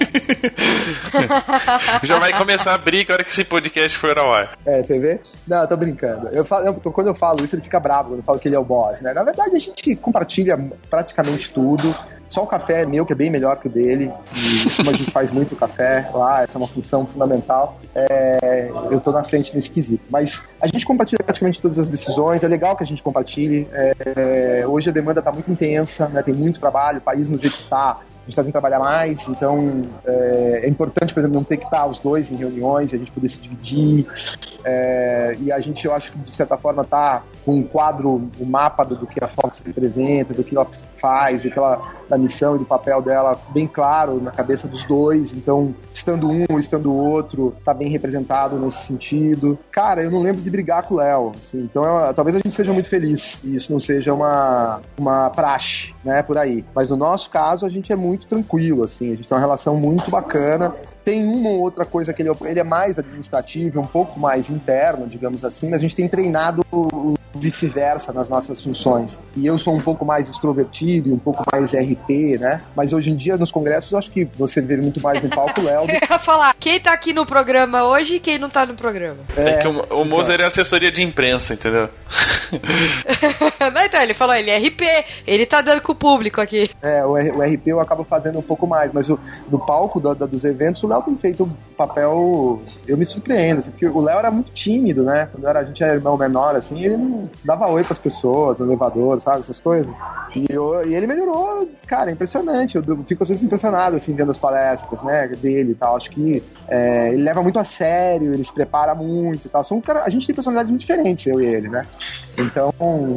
[2.03, 4.57] Já vai começar a briga na hora que esse podcast for ao ar.
[4.65, 5.19] É, você vê?
[5.47, 6.29] Não, eu tô brincando.
[6.29, 8.55] Eu falo, eu, quando eu falo isso, ele fica bravo quando eu falo que ele
[8.55, 9.13] é o boss, né?
[9.13, 11.93] Na verdade, a gente compartilha praticamente tudo.
[12.29, 14.11] Só o café é meu, que é bem melhor que o dele.
[14.35, 18.99] E como a gente faz muito café lá, essa é uma função fundamental, é, eu
[18.99, 20.03] tô na frente nesse quesito.
[20.11, 23.67] Mas a gente compartilha praticamente todas as decisões, é legal que a gente compartilhe.
[23.71, 27.55] É, hoje a demanda está muito intensa, né, tem muito trabalho, o país no jeito
[27.55, 31.57] que está, gente está vindo trabalhar mais, então é, é, importante, por exemplo, não ter
[31.57, 34.05] que estar os dois em reuniões, a gente poder se dividir.
[34.63, 38.45] É, e a gente, eu acho que de certa forma está com um quadro, um
[38.45, 42.17] mapa do, do, que a Fox representa, do que ela faz, do que ela, da
[42.17, 45.33] missão e do papel dela bem claro na cabeça dos dois.
[45.33, 49.57] Então, estando um ou estando o outro, tá bem representado nesse sentido.
[49.71, 52.51] Cara, eu não lembro de brigar com o Léo, assim, então eu, talvez a gente
[52.51, 56.63] seja muito feliz e isso não seja uma, uma praxe, né, por aí.
[56.75, 59.41] Mas no nosso caso, a gente é muito muito tranquilo, assim, a gente tem uma
[59.41, 60.75] relação muito bacana.
[61.05, 65.07] Tem uma ou outra coisa que ele, ele é mais administrativo, um pouco mais interno,
[65.07, 66.61] digamos assim, mas a gente tem treinado
[67.39, 69.17] vice-versa nas nossas funções.
[69.35, 72.61] E eu sou um pouco mais extrovertido e um pouco mais RP, né?
[72.75, 75.87] Mas hoje em dia, nos congressos, acho que você vê muito mais no palco Léo.
[75.89, 79.17] eu ia falar, quem tá aqui no programa hoje e quem não tá no programa.
[79.35, 81.89] É, é que o, o Moser é assessoria de imprensa, entendeu?
[83.73, 84.81] não, então, ele falou, ele é RP,
[85.25, 86.69] ele tá dando com o público aqui.
[86.81, 90.13] É, o, o RP eu acabo fazendo um pouco mais, mas o, no palco do,
[90.15, 92.61] do, dos eventos, o Léo tem feito um papel.
[92.87, 95.29] Eu me surpreendo, assim, porque o Léo era muito tímido, né?
[95.31, 98.65] Quando era, a gente era irmão menor, assim, ele não dava oi pras pessoas no
[98.65, 99.41] elevador, sabe?
[99.41, 99.93] Essas coisas.
[100.35, 102.75] E, eu, e ele melhorou, cara, impressionante.
[102.75, 105.95] Eu fico às vezes impressionado, assim, vendo as palestras, né, dele e tal.
[105.95, 109.63] Acho que é, ele leva muito a sério, ele se prepara muito e tal.
[109.63, 111.85] São, cara, a gente tem personalidades muito diferentes, eu e ele, né?
[112.37, 112.71] Então,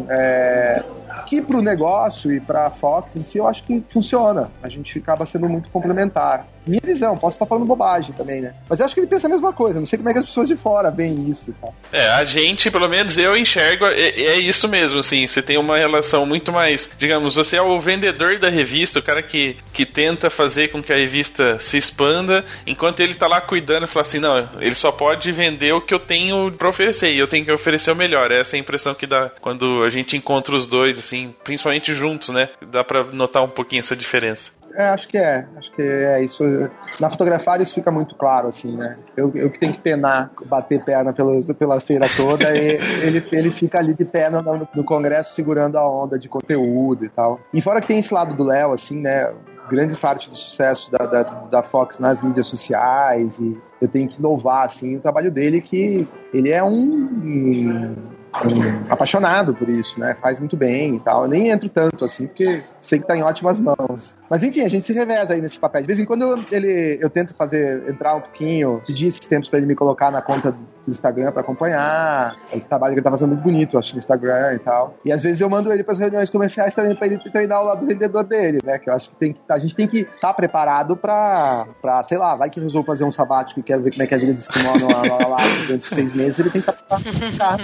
[0.09, 0.83] é,
[1.27, 4.51] que pro negócio e pra Fox em si, eu acho que funciona.
[4.62, 8.55] A gente acaba sendo muito complementar minha visão, posso estar falando bobagem também, né?
[8.68, 10.48] Mas acho que ele pensa a mesma coisa, não sei como é que as pessoas
[10.48, 11.55] de fora veem isso.
[11.61, 11.68] Tá?
[11.92, 15.77] É, a gente, pelo menos eu enxergo, é, é, isso mesmo, assim, você tem uma
[15.77, 20.31] relação muito mais, digamos, você é o vendedor da revista, o cara que, que tenta
[20.31, 24.18] fazer com que a revista se expanda, enquanto ele tá lá cuidando e fala assim,
[24.18, 27.53] não, ele só pode vender o que eu tenho pra oferecer, e eu tenho que
[27.53, 28.31] oferecer o melhor.
[28.31, 32.29] Essa é a impressão que dá quando a gente encontra os dois, assim, principalmente juntos,
[32.29, 32.48] né?
[32.70, 34.51] Dá pra notar um pouquinho essa diferença.
[34.74, 35.46] É, acho que é.
[35.56, 36.44] Acho que é isso.
[36.98, 38.96] Na fotografia isso fica muito claro, assim, né?
[39.16, 43.50] Eu, eu que tenho que penar, bater perna pela, pela feira toda, e ele, ele
[43.50, 44.40] fica ali de pé no,
[44.74, 47.40] no, congresso segurando a onda de conteúdo e tal.
[47.52, 49.32] E fora que tem esse lado do Léo, assim, né?
[49.68, 54.20] grande parte do sucesso da, da, da Fox nas mídias sociais e eu tenho que
[54.20, 57.96] louvar assim o trabalho dele que ele é um, um,
[58.88, 60.14] apaixonado por isso, né?
[60.14, 61.25] Faz muito bem e tal.
[61.25, 64.16] Eu nem entro tanto assim, porque sei que tá em ótimas mãos.
[64.29, 65.83] Mas enfim, a gente se reveza aí nesse papel.
[65.83, 69.49] De vez em quando eu, ele, eu tento fazer, entrar um pouquinho, pedir esses tempos
[69.49, 72.35] para ele me colocar na conta do Instagram para acompanhar.
[72.53, 74.97] O trabalho que ele tá fazendo muito bonito, acho, no Instagram e tal.
[75.05, 77.64] E às vezes eu mando ele para as reuniões comerciais também para ele treinar o
[77.66, 78.79] lado vendedor dele, né?
[78.79, 81.66] Que eu acho que tem que, a gente tem que estar tá preparado para,
[82.05, 84.16] sei lá, vai que resolve fazer um sabático e quer ver como é que é
[84.16, 87.59] a vida desse kimono lá, durante seis meses, ele tem que estar tá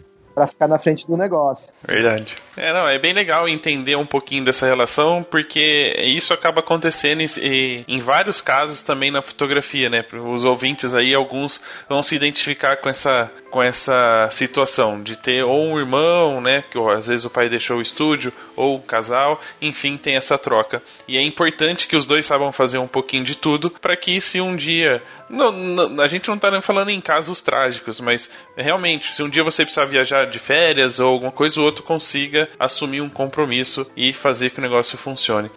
[0.40, 1.70] para ficar na frente do negócio.
[1.86, 2.34] Verdade.
[2.56, 7.84] É, não, é bem legal entender um pouquinho dessa relação, porque isso acaba acontecendo em,
[7.86, 10.02] em vários casos também na fotografia, né?
[10.12, 15.62] Os ouvintes aí, alguns vão se identificar com essa, com essa situação de ter ou
[15.62, 16.64] um irmão, né?
[16.70, 20.82] Que às vezes o pai deixou o estúdio, ou o casal, enfim, tem essa troca.
[21.06, 24.40] E é importante que os dois saibam fazer um pouquinho de tudo para que se
[24.40, 25.02] um dia.
[25.28, 29.44] Não, não, a gente não tá falando em casos trágicos, mas realmente, se um dia
[29.44, 34.12] você precisar viajar de férias ou alguma coisa, o outro consiga assumir um compromisso e
[34.12, 35.50] fazer que o negócio funcione.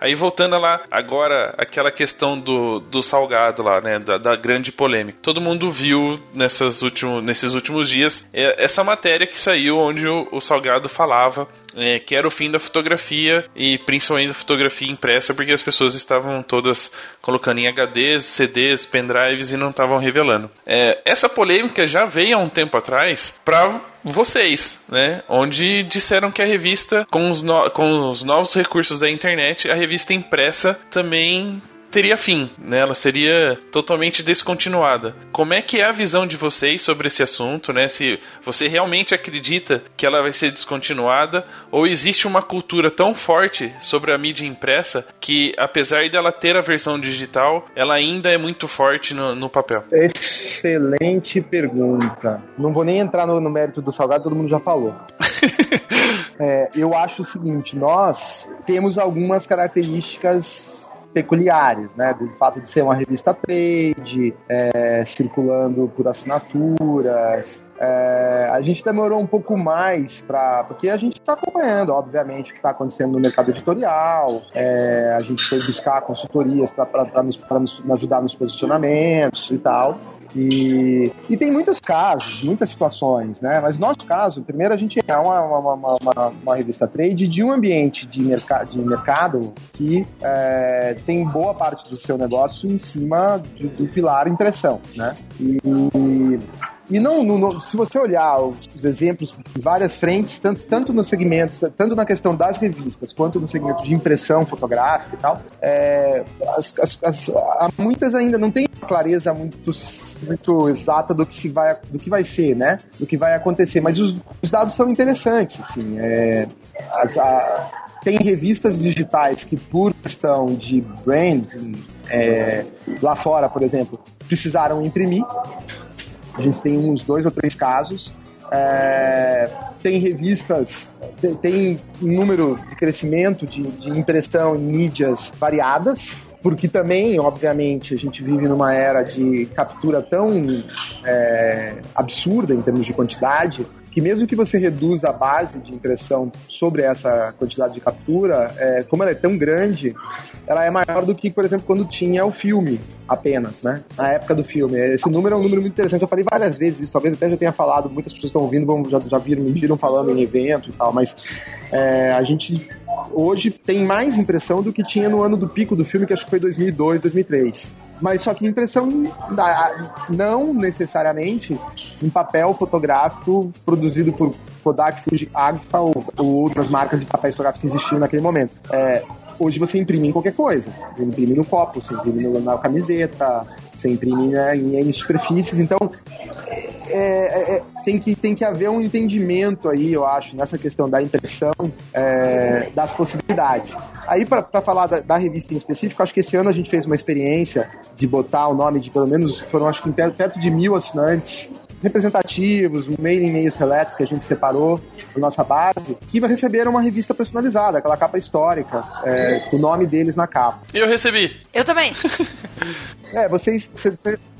[0.00, 3.98] Aí voltando lá, agora aquela questão do, do salgado lá, né?
[3.98, 5.18] Da, da grande polêmica.
[5.20, 10.26] Todo mundo viu nessas últimos, nesses últimos dias é, essa matéria que saiu onde o,
[10.32, 11.46] o salgado falava
[11.76, 15.94] é, que era o fim da fotografia e principalmente da fotografia impressa, porque as pessoas
[15.94, 20.50] estavam todas colocando em HDs, CDs, pendrives e não estavam revelando.
[20.66, 25.22] É, essa polêmica já veio há um tempo atrás para vocês, né?
[25.28, 29.74] Onde disseram que a revista, com os, no com os novos recursos da internet, a
[29.74, 32.78] revista impressa também teria fim, né?
[32.78, 35.14] Ela seria totalmente descontinuada.
[35.32, 37.88] Como é que é a visão de vocês sobre esse assunto, né?
[37.88, 43.72] Se você realmente acredita que ela vai ser descontinuada ou existe uma cultura tão forte
[43.80, 48.68] sobre a mídia impressa que, apesar dela ter a versão digital, ela ainda é muito
[48.68, 49.84] forte no, no papel?
[49.92, 52.42] Excelente pergunta.
[52.56, 54.94] Não vou nem entrar no, no mérito do salgado, todo mundo já falou.
[56.38, 62.14] é, eu acho o seguinte: nós temos algumas características peculiares, né?
[62.14, 67.60] Do fato de ser uma revista trade, é, circulando por assinaturas.
[67.78, 70.64] É, a gente demorou um pouco mais para.
[70.64, 74.42] Porque a gente está acompanhando, obviamente, o que está acontecendo no mercado editorial.
[74.54, 79.98] É, a gente foi buscar consultorias para nos, nos ajudar nos posicionamentos e tal.
[80.34, 83.60] E, e tem muitos casos, muitas situações, né?
[83.60, 87.42] Mas no nosso caso, primeiro a gente é uma, uma, uma, uma revista trade de
[87.42, 92.78] um ambiente de, merca de mercado que é, tem boa parte do seu negócio em
[92.78, 95.14] cima do, do pilar impressão, né?
[95.38, 95.58] E,
[96.90, 101.04] e não, no, se você olhar os, os, exemplos em várias frentes, tanto, tanto no
[101.04, 106.24] segmento, tanto na questão das revistas, quanto no segmento de impressão fotográfica e tal, é,
[106.56, 109.70] as, as, as, há muitas ainda não tem clareza muito,
[110.26, 112.80] muito exata do que, se vai, do que vai ser, né?
[112.98, 113.80] Do que vai acontecer.
[113.80, 115.96] Mas os, os dados são interessantes, assim.
[115.98, 116.48] É,
[116.94, 117.70] as, a,
[118.02, 121.72] tem revistas digitais que, por questão de branding,
[122.08, 122.64] é,
[123.00, 125.24] lá fora, por exemplo, precisaram imprimir
[126.40, 128.14] a gente tem uns dois ou três casos.
[128.50, 129.48] É,
[129.82, 130.90] tem revistas,
[131.40, 137.98] tem um número de crescimento de, de impressão em mídias variadas, porque também, obviamente, a
[137.98, 140.30] gente vive numa era de captura tão
[141.04, 146.30] é, absurda em termos de quantidade que mesmo que você reduza a base de impressão
[146.46, 149.94] sobre essa quantidade de captura, é, como ela é tão grande,
[150.46, 153.82] ela é maior do que, por exemplo, quando tinha o filme apenas, né?
[153.96, 154.78] Na época do filme.
[154.78, 156.02] Esse número é um número muito interessante.
[156.02, 158.84] Eu falei várias vezes isso, talvez até já tenha falado, muitas pessoas estão ouvindo, vão,
[158.88, 161.16] já, já viram, me viram falando em evento e tal, mas
[161.72, 162.68] é, a gente
[163.12, 166.24] hoje tem mais impressão do que tinha no ano do pico do filme, que acho
[166.24, 167.74] que foi 2002, 2003.
[168.00, 168.88] Mas só que impressão
[170.08, 171.58] não necessariamente
[172.02, 177.60] em papel fotográfico produzido por Kodak, Fuji, Agfa ou, ou outras marcas de papéis fotográficos
[177.60, 178.52] que existiam naquele momento.
[178.72, 179.02] É,
[179.38, 180.70] hoje você imprime em qualquer coisa.
[180.96, 185.58] Você imprime no copo, você imprime na camiseta, você imprime né, em, em superfícies.
[185.58, 185.78] Então,
[186.90, 190.88] é, é, é, tem, que, tem que haver um entendimento aí, eu acho, nessa questão
[190.88, 191.52] da impressão
[191.92, 193.76] é, das possibilidades.
[194.06, 196.86] Aí, para falar da, da, revista em específico, acho que esse ano a gente fez
[196.86, 200.74] uma experiência de botar o nome de pelo menos, foram acho que perto de mil
[200.74, 201.48] assinantes
[201.82, 204.80] representativos, um e meio seleto que a gente separou
[205.14, 209.86] da nossa base, que receberam uma revista personalizada, aquela capa histórica, é, com o nome
[209.86, 210.60] deles na capa.
[210.74, 211.40] Eu recebi.
[211.52, 211.92] Eu também.
[213.12, 213.70] é, vocês.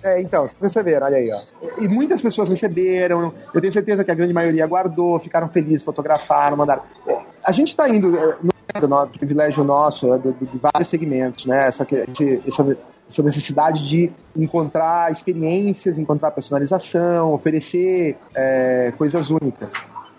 [0.02, 1.82] é, então, vocês receberam, olha aí, ó.
[1.82, 6.56] E muitas pessoas receberam, eu tenho certeza que a grande maioria guardou, ficaram felizes, fotografaram,
[6.56, 6.82] mandaram.
[7.06, 8.16] É, a gente está indo.
[8.16, 8.36] É,
[8.80, 11.66] no do privilégio nosso, é, de, de vários segmentos, né?
[11.66, 12.78] Essa, esse, essa,
[13.10, 19.72] essa necessidade de encontrar experiências, encontrar personalização, oferecer é, coisas únicas.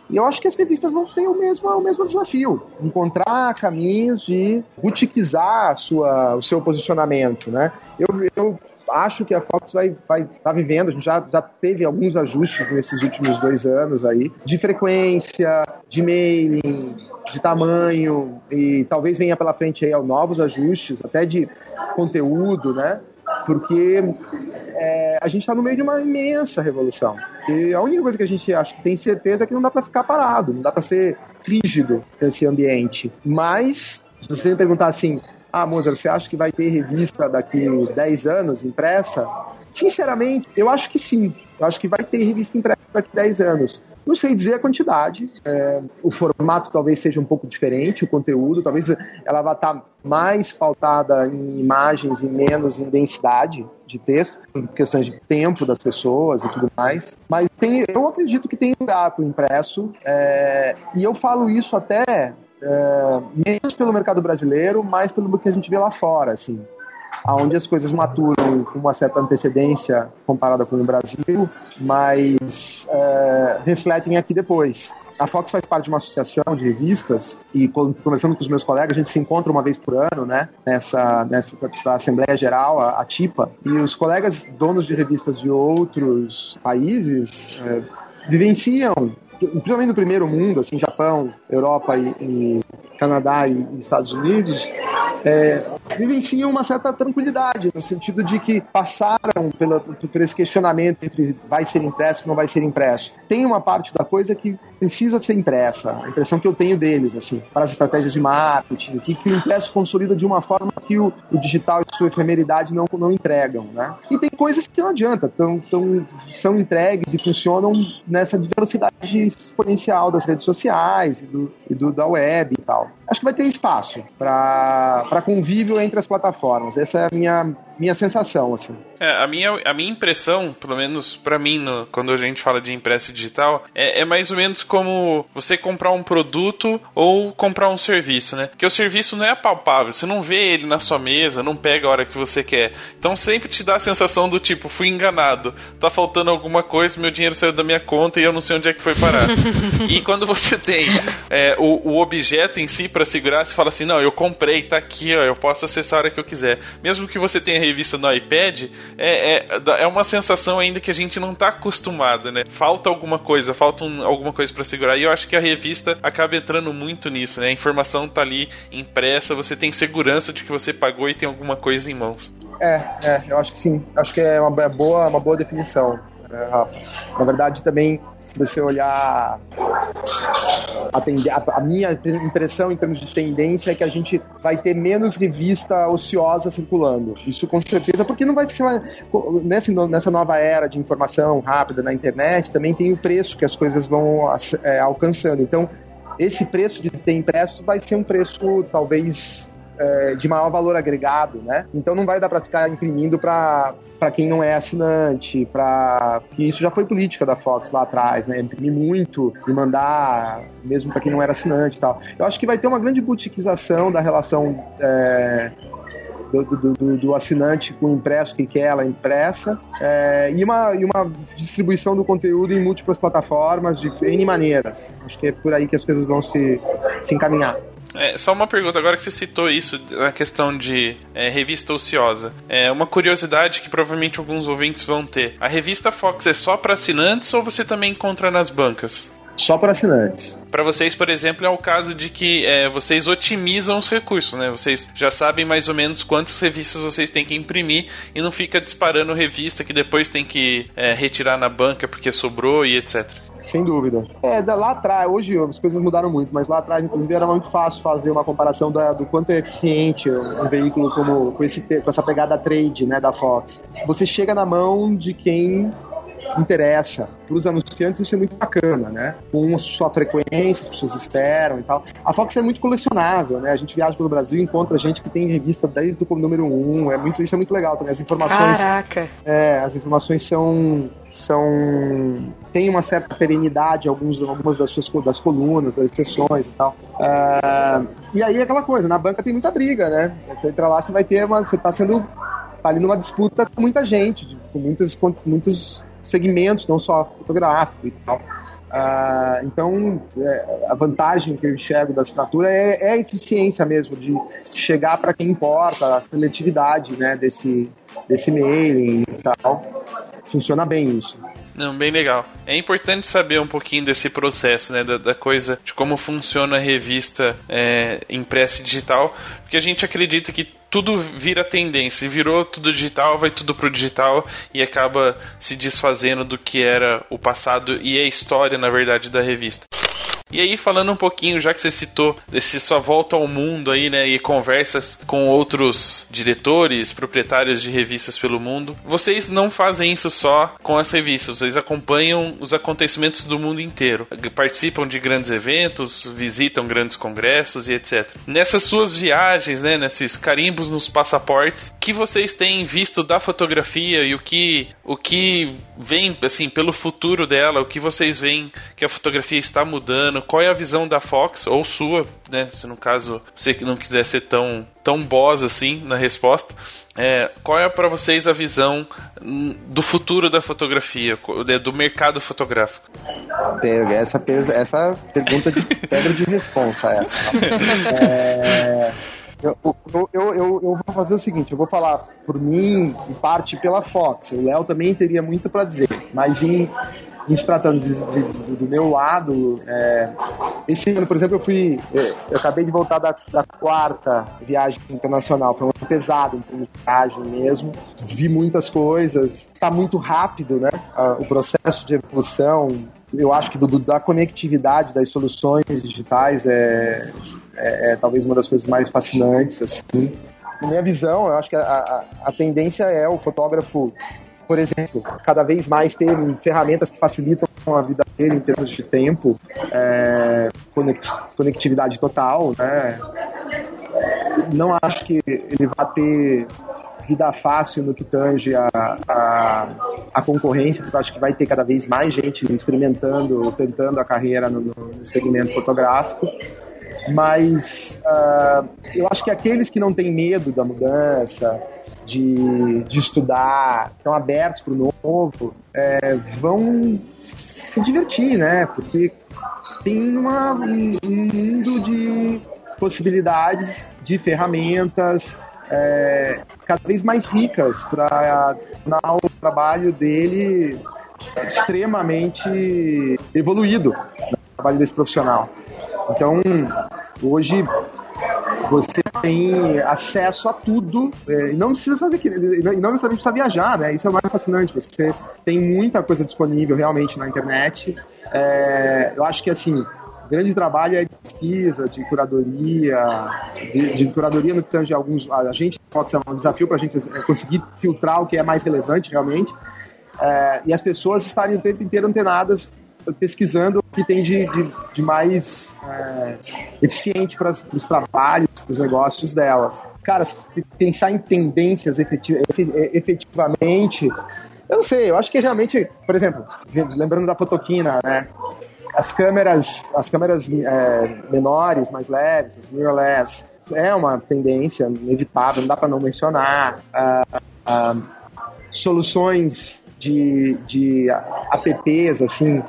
[0.09, 4.21] E eu acho que as revistas vão ter o mesmo, o mesmo desafio, encontrar caminhos
[4.21, 7.71] de boutiquizar a sua, o seu posicionamento, né?
[7.97, 11.41] Eu, eu acho que a Fox vai estar vai tá vivendo, a gente já, já
[11.41, 16.97] teve alguns ajustes nesses últimos dois anos aí, de frequência, de mailing,
[17.31, 21.47] de tamanho, e talvez venha pela frente aí novos ajustes, até de
[21.95, 23.01] conteúdo, né?
[23.45, 24.03] porque
[24.75, 27.15] é, a gente está no meio de uma imensa revolução.
[27.47, 29.71] E a única coisa que a gente acha que tem certeza é que não dá
[29.71, 33.11] para ficar parado, não dá para ser rígido nesse ambiente.
[33.23, 37.67] Mas, se você me perguntar assim, ah, Mozart, você acha que vai ter revista daqui
[37.93, 39.27] 10 anos impressa?
[39.69, 41.33] Sinceramente, eu acho que sim.
[41.59, 43.81] Eu acho que vai ter revista impressa daqui 10 anos.
[44.05, 48.61] Não sei dizer a quantidade, é, o formato talvez seja um pouco diferente, o conteúdo,
[48.61, 48.87] talvez
[49.23, 55.05] ela vá estar mais pautada em imagens e menos em densidade de texto, por questões
[55.05, 57.15] de tempo das pessoas e tudo mais.
[57.29, 61.75] Mas tem, eu acredito que tem lugar para o impresso, é, e eu falo isso
[61.75, 66.59] até é, menos pelo mercado brasileiro, mais pelo que a gente vê lá fora, assim
[67.27, 71.47] onde as coisas maturam com uma certa antecedência comparada com o Brasil,
[71.79, 74.93] mas é, refletem aqui depois.
[75.19, 78.97] A Fox faz parte de uma associação de revistas e conversando com os meus colegas,
[78.97, 81.55] a gente se encontra uma vez por ano, né, nessa, nessa
[81.85, 87.83] Assembleia Geral, a, a TIPA, e os colegas donos de revistas de outros países é,
[88.29, 88.93] vivenciam
[89.47, 92.59] principalmente no primeiro mundo, assim, Japão, Europa e, e
[93.01, 94.71] Canadá e, Estados Unidos,
[95.25, 95.63] é,
[95.97, 101.65] vivenciam uma certa tranquilidade, no sentido de que passaram pela, por esse questionamento entre vai
[101.65, 103.11] ser impresso ou não vai ser impresso.
[103.27, 107.15] Tem uma parte da coisa que precisa ser impressa, a impressão que eu tenho deles,
[107.15, 110.99] assim, para as estratégias de marketing, que, que o impresso consolida de uma forma que
[110.99, 113.95] o, o digital e sua efemeridade não, não entregam, né?
[114.11, 117.71] E tem coisas que não adianta, tão, tão, são entregues e funcionam
[118.07, 122.90] nessa velocidade exponencial das redes sociais e, do, e do, da web e tal.
[123.07, 126.77] Acho que vai ter espaço para convívio entre as plataformas.
[126.77, 128.77] Essa é a minha, minha sensação, assim.
[128.99, 132.61] É, a minha, a minha impressão, pelo menos para mim, no, quando a gente fala
[132.61, 137.69] de impresso digital, é, é, mais ou menos como você comprar um produto ou comprar
[137.69, 138.45] um serviço, né?
[138.45, 141.87] Porque o serviço não é palpável, você não vê ele na sua mesa, não pega
[141.87, 142.73] a hora que você quer.
[142.99, 147.09] Então sempre te dá a sensação do tipo, fui enganado, tá faltando alguma coisa, meu
[147.09, 149.25] dinheiro saiu da minha conta e eu não sei onde é que foi parar.
[149.89, 150.87] e quando você tem
[151.31, 154.77] é, o, o objeto em si para segurar, você fala assim, não, eu comprei, tá
[154.77, 156.59] aqui, ó, eu posso acessar a hora que eu quiser.
[156.83, 158.65] Mesmo que você tenha revista no iPad,
[158.97, 159.45] é, é,
[159.83, 162.43] é uma sensação ainda que a gente não tá acostumado, né?
[162.49, 164.97] Falta alguma coisa, falta um, alguma coisa para segurar.
[164.97, 167.47] E eu acho que a revista acaba entrando muito nisso, né?
[167.47, 171.55] A informação tá ali impressa, você tem segurança de que você pagou e tem alguma
[171.55, 172.33] coisa em mãos.
[172.59, 173.83] É, é, eu acho que sim.
[173.95, 175.99] Acho que é uma boa, uma boa definição,
[176.31, 176.77] né, Rafa?
[177.17, 179.39] Na verdade, também se você olhar
[180.93, 181.91] a, a, minha
[182.25, 187.15] impressão em termos de tendência é que a gente vai ter menos revista ociosa circulando.
[187.27, 188.63] Isso com certeza, porque não vai ser
[189.43, 193.55] nessa, nessa nova era de informação rápida na internet, também tem o preço que as
[193.55, 194.21] coisas vão
[194.63, 195.41] é, alcançando.
[195.41, 195.69] Então,
[196.17, 199.50] esse preço de ter impresso vai ser um preço talvez
[199.81, 201.65] é, de maior valor agregado, né?
[201.73, 203.73] Então não vai dar para ficar imprimindo para
[204.13, 208.39] quem não é assinante, para que isso já foi política da Fox lá atrás, né?
[208.39, 211.99] Imprimir muito e mandar mesmo para quem não era assinante e tal.
[212.17, 215.51] Eu acho que vai ter uma grande boutiquização da relação é,
[216.31, 220.75] do, do, do, do, assinante com o impresso, que quer ela impressa, é, e, uma,
[220.75, 224.93] e uma distribuição do conteúdo em múltiplas plataformas, de N maneiras.
[225.03, 226.61] Acho que é por aí que as coisas vão se,
[227.01, 227.57] se encaminhar.
[227.95, 232.33] É, só uma pergunta, agora que você citou isso, na questão de é, revista ociosa.
[232.47, 235.35] É uma curiosidade que provavelmente alguns ouvintes vão ter.
[235.39, 239.11] A revista Fox é só para assinantes ou você também encontra nas bancas?
[239.35, 240.39] Só para assinantes.
[240.51, 244.49] Para vocês, por exemplo, é o caso de que é, vocês otimizam os recursos, né?
[244.49, 248.59] Vocês já sabem mais ou menos quantas revistas vocês têm que imprimir e não fica
[248.59, 253.09] disparando revista que depois tem que é, retirar na banca porque sobrou e etc.
[253.41, 254.05] Sem dúvida.
[254.21, 257.81] É, lá atrás, hoje as coisas mudaram muito, mas lá atrás, inclusive, era muito fácil
[257.81, 262.03] fazer uma comparação da, do quanto é eficiente um veículo como, com, esse, com essa
[262.03, 263.59] pegada trade né, da Fox.
[263.87, 265.71] Você chega na mão de quem
[266.37, 267.09] interessa.
[267.25, 269.15] Para os anunciantes isso é muito bacana, né?
[269.31, 271.83] Com sua frequência, as pessoas esperam e tal.
[272.03, 273.51] A Fox é muito colecionável, né?
[273.51, 276.91] A gente viaja pelo Brasil e encontra gente que tem revista desde o número um.
[276.91, 277.91] É muito, isso é muito legal também.
[277.91, 278.57] As informações.
[278.57, 279.09] Caraca!
[279.25, 285.75] É, as informações são são tem uma certa perenidade alguns, algumas das suas das colunas,
[285.75, 286.75] das sessões e tal.
[286.95, 290.15] Uh, e aí aquela coisa, na banca tem muita briga, né?
[290.35, 292.05] Você entra lá, você vai ter uma, você está sendo
[292.61, 297.87] tá ali numa disputa com muita gente, com muitos, com muitos segmentos, não só fotográfico
[297.87, 298.21] e tal.
[298.71, 303.97] Uh, então, é, a vantagem que eu enxergo da assinatura é, é a eficiência mesmo,
[303.97, 304.15] de
[304.53, 307.69] chegar para quem importa, a seletividade né, desse,
[308.07, 309.61] desse mailing e tal.
[310.25, 311.17] Funciona bem isso.
[311.55, 312.25] Não, bem legal.
[312.45, 316.59] É importante saber um pouquinho desse processo, né, da, da coisa, de como funciona a
[316.59, 322.07] revista é, impressa e digital, porque a gente acredita que tudo vira tendência.
[322.07, 327.19] Virou tudo digital, vai tudo pro digital e acaba se desfazendo do que era o
[327.19, 329.65] passado e a história, na verdade, da revista.
[330.31, 333.89] E aí, falando um pouquinho, já que você citou desse sua volta ao mundo aí,
[333.89, 340.09] né, e conversas com outros diretores, proprietários de revistas pelo mundo, vocês não fazem isso
[340.09, 346.09] só com as revistas, vocês acompanham os acontecimentos do mundo inteiro, participam de grandes eventos,
[346.15, 348.09] visitam grandes congressos e etc.
[348.25, 354.15] Nessas suas viagens, né, nesses carimbos nos passaportes, que vocês têm visto da fotografia e
[354.15, 358.89] o que o que vem assim pelo futuro dela, o que vocês veem que a
[358.89, 362.47] fotografia está mudando qual é a visão da Fox, ou sua, né?
[362.47, 366.53] Se no caso você não quiser ser tão, tão boss assim na resposta.
[366.97, 368.85] É, qual é para vocês a visão
[369.67, 371.17] do futuro da fotografia,
[371.63, 372.89] do mercado fotográfico?
[373.63, 374.21] Essa,
[374.53, 377.15] essa pergunta de pedra de responsa essa.
[377.95, 378.91] é,
[379.41, 379.57] eu,
[379.93, 383.81] eu, eu, eu, vou fazer o seguinte, eu vou falar por mim, em parte pela
[383.81, 384.31] Fox.
[384.31, 386.69] O Léo também teria muito para dizer, mas em
[387.35, 390.09] se tratando de, de, do meu lado, é,
[390.67, 391.79] esse ano, por exemplo, eu fui.
[391.93, 395.53] Eu, eu acabei de voltar da, da, quarta viagem internacional.
[395.53, 397.71] Foi um ano pesado de viagem mesmo.
[398.05, 399.49] Vi muitas coisas.
[399.53, 400.69] Está muito rápido, né?
[401.19, 402.69] O processo de evolução.
[403.13, 407.11] Eu acho que do, da conectividade das soluções digitais é,
[407.55, 410.13] é, é talvez uma das coisas mais fascinantes, assim.
[410.61, 413.91] Na minha visão, eu acho que a, a, a tendência é o fotógrafo
[414.51, 418.83] por exemplo, cada vez mais ter ferramentas que facilitam a vida dele em termos de
[418.83, 419.39] tempo,
[419.71, 420.49] é,
[421.37, 422.99] conectividade total, né?
[424.53, 426.45] Não acho que ele vá ter
[427.07, 428.67] vida fácil no que tange a,
[429.07, 429.67] a,
[430.13, 434.03] a, concorrência, porque eu acho que vai ter cada vez mais gente experimentando, tentando a
[434.03, 436.27] carreira no, no segmento fotográfico.
[437.13, 441.57] Mas uh, eu acho que aqueles que não têm medo da mudança,
[442.05, 448.65] de, de estudar, estão abertos para o novo, é, vão se divertir, né?
[448.65, 449.11] Porque
[449.83, 452.41] tem uma, um mundo de
[452.79, 455.37] possibilidades, de ferramentas
[455.69, 460.77] é, cada vez mais ricas para tornar o trabalho dele
[461.43, 464.33] extremamente evoluído, né?
[464.33, 465.49] o trabalho desse profissional.
[466.09, 466.41] Então,
[467.21, 467.63] hoje
[468.69, 473.31] você tem acesso a tudo é, e não precisa fazer aquilo, e não necessariamente precisa
[473.33, 473.93] viajar, né?
[473.93, 474.73] Isso é o mais fascinante.
[474.73, 475.13] Você
[475.43, 477.95] tem muita coisa disponível realmente na internet.
[478.31, 479.85] É, eu acho que assim,
[480.29, 483.27] grande trabalho é de pesquisa, de curadoria,
[483.73, 485.29] de, de curadoria no que tange alguns.
[485.29, 488.43] A gente pode ser um desafio para a gente é, conseguir filtrar o que é
[488.43, 489.53] mais relevante realmente.
[490.21, 492.71] É, e as pessoas estarem o tempo inteiro antenadas
[493.19, 496.35] pesquisando que tem de, de, de mais é,
[496.81, 499.83] eficiente para os trabalhos, para os negócios delas.
[500.03, 500.25] Cara,
[500.77, 506.45] pensar em tendências efetivamente, eu não sei, eu acho que realmente, por exemplo,
[506.95, 508.27] lembrando da fotoquina, né?
[508.93, 515.67] As câmeras, as câmeras é, menores, mais leves, as mirrorless, é uma tendência inevitável, não
[515.67, 516.81] dá para não mencionar.
[516.93, 517.21] Ah,
[517.65, 517.95] ah,
[518.71, 522.63] soluções de, de apps, assim,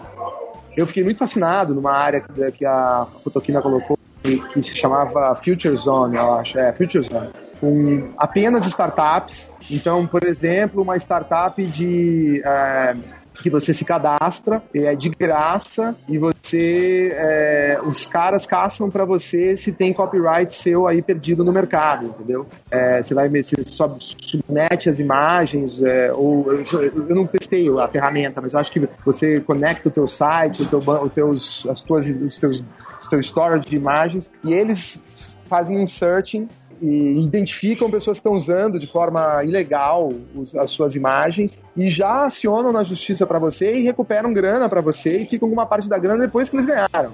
[0.77, 5.77] eu fiquei muito fascinado numa área que, que a Fotoquina colocou, que se chamava Future
[5.77, 9.53] Zone, eu acho, é, Future Zone, com apenas startups.
[9.71, 12.97] Então, por exemplo, uma startup de é,
[13.43, 19.57] que você se cadastra, é de graça e você, é, os caras caçam para você
[19.57, 22.47] se tem copyright seu aí perdido no mercado, entendeu?
[22.71, 23.57] É, você vai você
[23.99, 28.89] submete as imagens é, ou eu, eu, não testei a ferramenta, mas eu acho que
[29.05, 32.65] você conecta o teu site, o teu, o teus, as tuas, os teus,
[33.01, 35.01] os storage de imagens e eles
[35.49, 36.49] fazem um searching
[36.83, 42.27] e identificam pessoas que estão usando de forma ilegal os, as suas imagens e já
[42.27, 45.89] acionam na justiça para você e recuperam grana para você e ficam com uma parte
[45.89, 47.13] da grana depois que eles ganharam.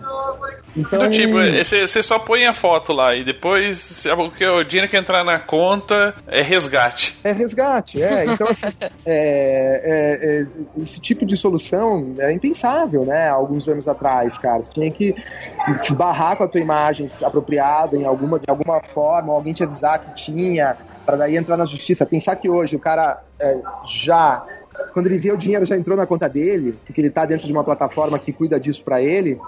[0.74, 4.90] Então, Do tipo, você só põe a foto lá e depois o, que, o dinheiro
[4.90, 7.18] que entrar na conta é resgate.
[7.22, 8.24] É resgate, é.
[8.24, 8.66] Então, assim,
[9.04, 10.46] é, é, é,
[10.80, 13.28] esse tipo de solução é impensável, né?
[13.28, 14.62] Alguns anos atrás, cara.
[14.62, 15.14] Você tinha que
[15.80, 19.98] se barrar com a tua imagem apropriada em alguma, de alguma forma, alguém te avisar
[20.00, 22.06] que tinha, para daí entrar na justiça.
[22.06, 24.44] Pensar que hoje o cara é, já
[24.92, 27.52] quando ele vê o dinheiro já entrou na conta dele, porque ele está dentro de
[27.52, 29.38] uma plataforma que cuida disso para ele,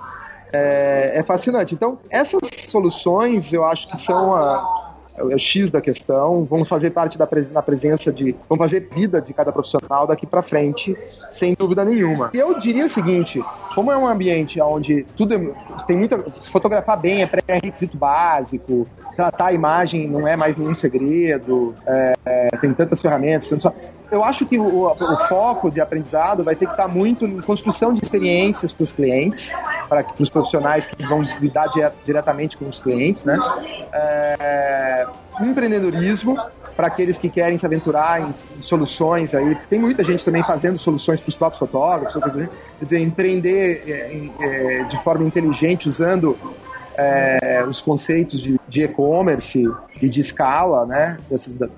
[0.53, 1.75] é, é, fascinante.
[1.75, 4.80] Então, essas soluções eu acho que são a,
[5.21, 8.35] é o X da questão, vão fazer parte da, na presença de.
[8.49, 10.97] vão fazer vida de cada profissional daqui para frente,
[11.31, 12.31] sem dúvida nenhuma.
[12.33, 13.43] E eu diria o seguinte:
[13.75, 15.41] como é um ambiente onde tudo é,
[15.87, 16.19] tem muita.
[16.43, 22.49] fotografar bem é pré-requisito básico, tratar a imagem não é mais nenhum segredo, é, é,
[22.61, 23.73] tem tantas ferramentas, tanto
[24.11, 27.93] eu acho que o, o, foco de aprendizado vai ter que estar muito em construção
[27.93, 29.55] de experiências para os clientes,
[29.91, 31.67] para os profissionais que vão lidar
[32.05, 33.37] diretamente com os clientes, né?
[33.93, 35.07] É,
[35.41, 36.39] empreendedorismo
[36.77, 39.57] para aqueles que querem se aventurar em, em, soluções aí.
[39.69, 44.85] Tem muita gente também fazendo soluções para os próprios fotógrafos, quer dizer, empreender é, é,
[44.85, 46.39] de forma inteligente usando
[46.95, 49.65] é, os conceitos de e-commerce
[50.01, 51.17] e de escala, né?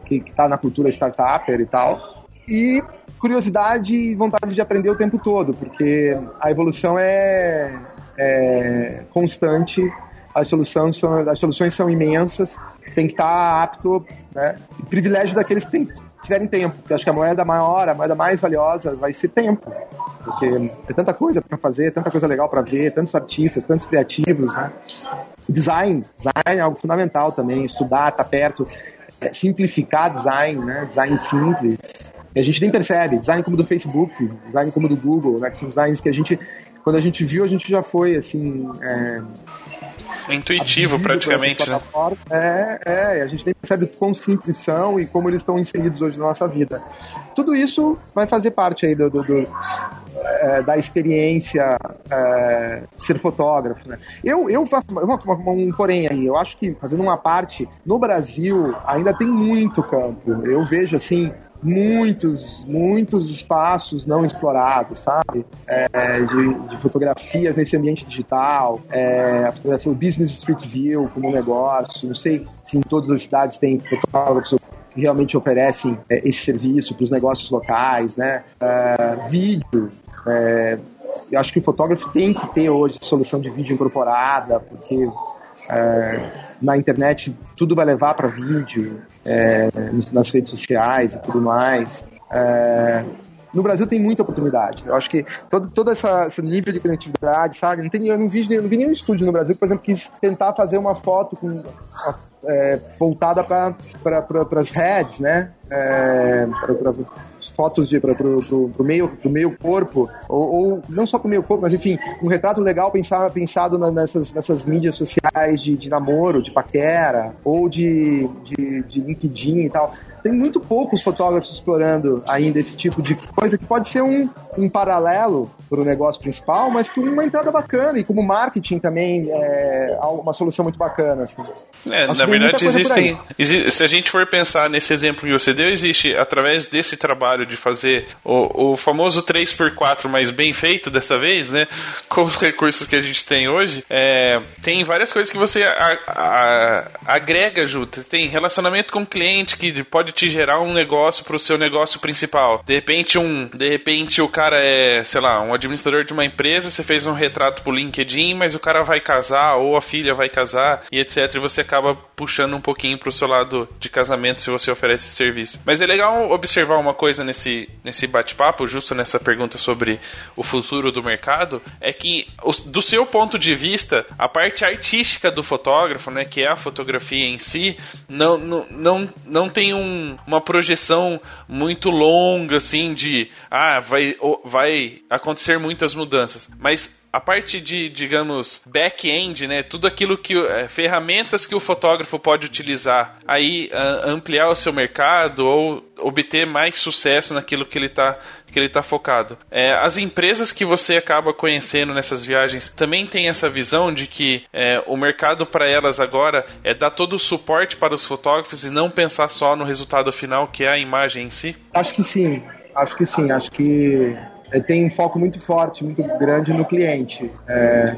[0.05, 2.83] que está na cultura startupper e tal e
[3.19, 7.73] curiosidade e vontade de aprender o tempo todo, porque a evolução é,
[8.23, 9.83] é constante,
[10.35, 12.57] as soluções, são, as soluções são imensas,
[12.95, 14.05] tem que estar apto,
[14.35, 14.57] né?
[14.89, 15.89] Privilégio daqueles que tem,
[16.23, 19.71] tiverem tempo, porque acho que a moeda maior, a moeda mais valiosa vai ser tempo,
[20.25, 24.55] porque tem tanta coisa para fazer, tanta coisa legal para ver, tantos artistas, tantos criativos,
[24.55, 24.73] né?
[25.49, 28.67] Design, design é algo fundamental também, estudar, estar tá perto,
[29.21, 30.85] é, simplificar design, né?
[30.87, 35.39] Design simples, e a gente nem percebe, design como do Facebook, design como do Google,
[35.39, 35.51] né?
[35.51, 36.39] Que são designs que a gente,
[36.83, 38.69] quando a gente viu, a gente já foi assim.
[38.81, 39.23] É,
[40.29, 41.69] Intuitivo, praticamente.
[41.69, 41.81] Né?
[42.31, 46.19] É, é, a gente nem percebe quão simples são e como eles estão inseridos hoje
[46.19, 46.83] na nossa vida.
[47.35, 49.49] Tudo isso vai fazer parte aí do, do, do
[50.15, 51.77] é, da experiência
[52.11, 53.89] é, ser fotógrafo.
[53.89, 53.99] Né?
[54.23, 57.99] Eu, eu faço uma, uma, um porém aí, eu acho que fazendo uma parte, no
[57.99, 60.31] Brasil ainda tem muito campo.
[60.45, 65.47] Eu vejo assim, muitos, muitos espaços não explorados, sabe?
[65.67, 65.89] É,
[66.21, 72.09] de, de, fotografias nesse ambiente digital, é, a fotografia, o Business Street View como negócio,
[72.09, 74.59] não sei se em todas as cidades tem fotógrafos
[74.91, 78.43] que realmente oferecem é, esse serviço para os negócios locais, né?
[78.61, 79.89] É, vídeo,
[80.27, 80.79] é,
[81.31, 85.09] eu acho que o fotógrafo tem que ter hoje solução de vídeo incorporada, porque
[85.73, 86.21] é,
[86.61, 89.69] na internet tudo vai levar para vídeo, é,
[90.13, 92.07] nas redes sociais e tudo mais.
[92.31, 93.05] É,
[93.53, 94.85] no Brasil tem muita oportunidade.
[94.87, 97.83] Eu acho que todo, todo essa, esse nível de criatividade, sabe?
[97.83, 100.55] Não tem, eu não vi, não vi nenhum estúdio no Brasil, por exemplo, quis tentar
[100.55, 103.73] fazer uma foto com uma, é, voltada para
[104.03, 105.53] pra, as heads, né?
[105.71, 106.93] É, para
[107.55, 111.63] fotos de para o meio meio corpo ou, ou não só para o meio corpo,
[111.63, 116.51] mas enfim um retrato legal pensado pensado nessas nessas mídias sociais de, de namoro, de
[116.51, 122.77] paquera ou de, de, de LinkedIn e tal tem muito poucos fotógrafos explorando ainda esse
[122.77, 127.01] tipo de coisa que pode ser um, um paralelo para o negócio principal, mas com
[127.01, 131.23] uma entrada bacana e como marketing também é uma solução muito bacana.
[131.23, 131.43] Assim.
[131.91, 133.19] É, na verdade, existem.
[133.71, 137.57] Se a gente for pensar nesse exemplo que você deu, existe, através desse trabalho de
[137.57, 141.67] fazer o, o famoso 3x4 mais bem feito dessa vez, né?
[142.09, 145.99] Com os recursos que a gente tem hoje, é, tem várias coisas que você a,
[146.07, 148.05] a, agrega junto.
[148.05, 151.99] Tem relacionamento com o cliente que pode pode te gerar um negócio pro seu negócio
[151.99, 152.63] principal.
[152.65, 156.71] De repente, um, de repente o cara é, sei lá, um administrador de uma empresa,
[156.71, 160.29] você fez um retrato pro LinkedIn, mas o cara vai casar ou a filha vai
[160.29, 161.35] casar e etc.
[161.35, 165.17] E você acaba puxando um pouquinho pro seu lado de casamento se você oferece esse
[165.17, 165.61] serviço.
[165.65, 169.99] Mas é legal observar uma coisa nesse, nesse bate-papo, justo nessa pergunta sobre
[170.37, 172.27] o futuro do mercado, é que
[172.67, 177.27] do seu ponto de vista, a parte artística do fotógrafo, né, que é a fotografia
[177.27, 177.77] em si,
[178.09, 184.99] não, não, não, não tem um uma projeção muito longa, assim, de ah, vai, vai
[185.09, 186.49] acontecer muitas mudanças.
[186.59, 189.63] Mas a parte de, digamos, back-end, né?
[189.63, 190.35] Tudo aquilo que.
[190.35, 196.47] É, ferramentas que o fotógrafo pode utilizar aí, a, ampliar o seu mercado ou, obter
[196.47, 198.19] mais sucesso naquilo que ele está
[198.53, 199.37] que ele está focado.
[199.51, 204.45] É, as empresas que você acaba conhecendo nessas viagens também têm essa visão de que
[204.53, 208.71] é, o mercado para elas agora é dar todo o suporte para os fotógrafos e
[208.71, 211.57] não pensar só no resultado final, que é a imagem em si?
[211.73, 212.43] Acho que sim.
[212.75, 213.31] Acho que sim.
[213.31, 214.17] Acho que
[214.53, 217.31] é, tem um foco muito forte, muito grande no cliente.
[217.49, 217.97] É,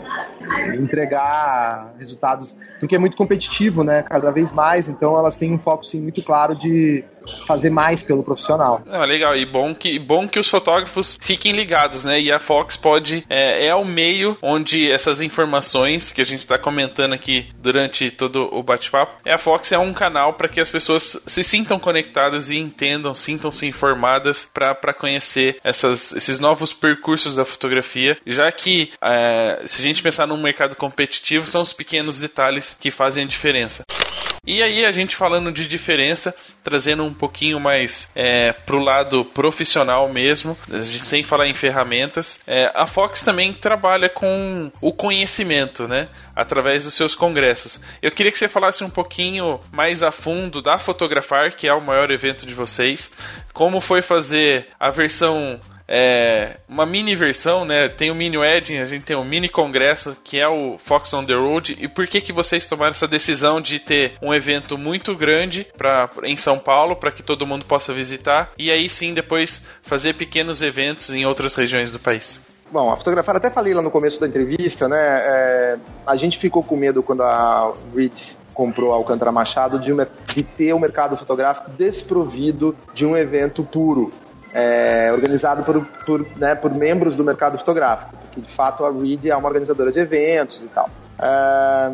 [0.79, 4.03] entregar resultados, porque é muito competitivo, né?
[4.03, 7.05] Cada vez mais, então elas têm um foco sim muito claro de
[7.47, 8.83] fazer mais pelo profissional.
[8.91, 12.21] Ah, legal, e bom que, bom que os fotógrafos fiquem ligados, né?
[12.21, 16.59] E a Fox pode, é, é o meio onde essas informações que a gente está
[16.59, 20.71] comentando aqui durante todo o bate-papo, é a Fox é um canal para que as
[20.71, 27.45] pessoas se sintam conectadas e entendam, sintam-se informadas para conhecer essas, esses novos percursos da
[27.45, 32.77] fotografia, já que é, se a gente pensar num mercado competitivo, são os pequenos detalhes
[32.79, 33.85] que fazem a diferença.
[34.47, 40.13] E aí a gente falando de diferença, trazendo um pouquinho mais é, pro lado profissional
[40.13, 46.09] mesmo, sem falar em ferramentas, é, a Fox também trabalha com o conhecimento, né?
[46.35, 47.81] Através dos seus congressos.
[48.03, 51.81] Eu queria que você falasse um pouquinho mais a fundo da Fotografar, que é o
[51.81, 53.11] maior evento de vocês,
[53.53, 57.89] como foi fazer a versão é, uma mini versão, né?
[57.89, 61.25] Tem o mini wedding, a gente tem o mini congresso que é o Fox on
[61.25, 61.77] the Road.
[61.79, 66.09] E por que que vocês tomaram essa decisão de ter um evento muito grande para
[66.25, 70.63] em São Paulo para que todo mundo possa visitar e aí sim depois fazer pequenos
[70.63, 72.41] eventos em outras regiões do país?
[72.71, 74.99] Bom, a fotografar, até falei lá no começo da entrevista, né?
[74.99, 75.77] É,
[76.07, 78.13] a gente ficou com medo quando a Reed
[78.55, 83.63] comprou a Alcântara Machado de, uma, de ter o mercado fotográfico desprovido de um evento
[83.65, 84.13] puro
[84.55, 89.27] é, organizado por, por, né, por membros do mercado fotográfico, porque de fato a Reed
[89.27, 90.89] é uma organizadora de eventos e tal.
[91.19, 91.93] É,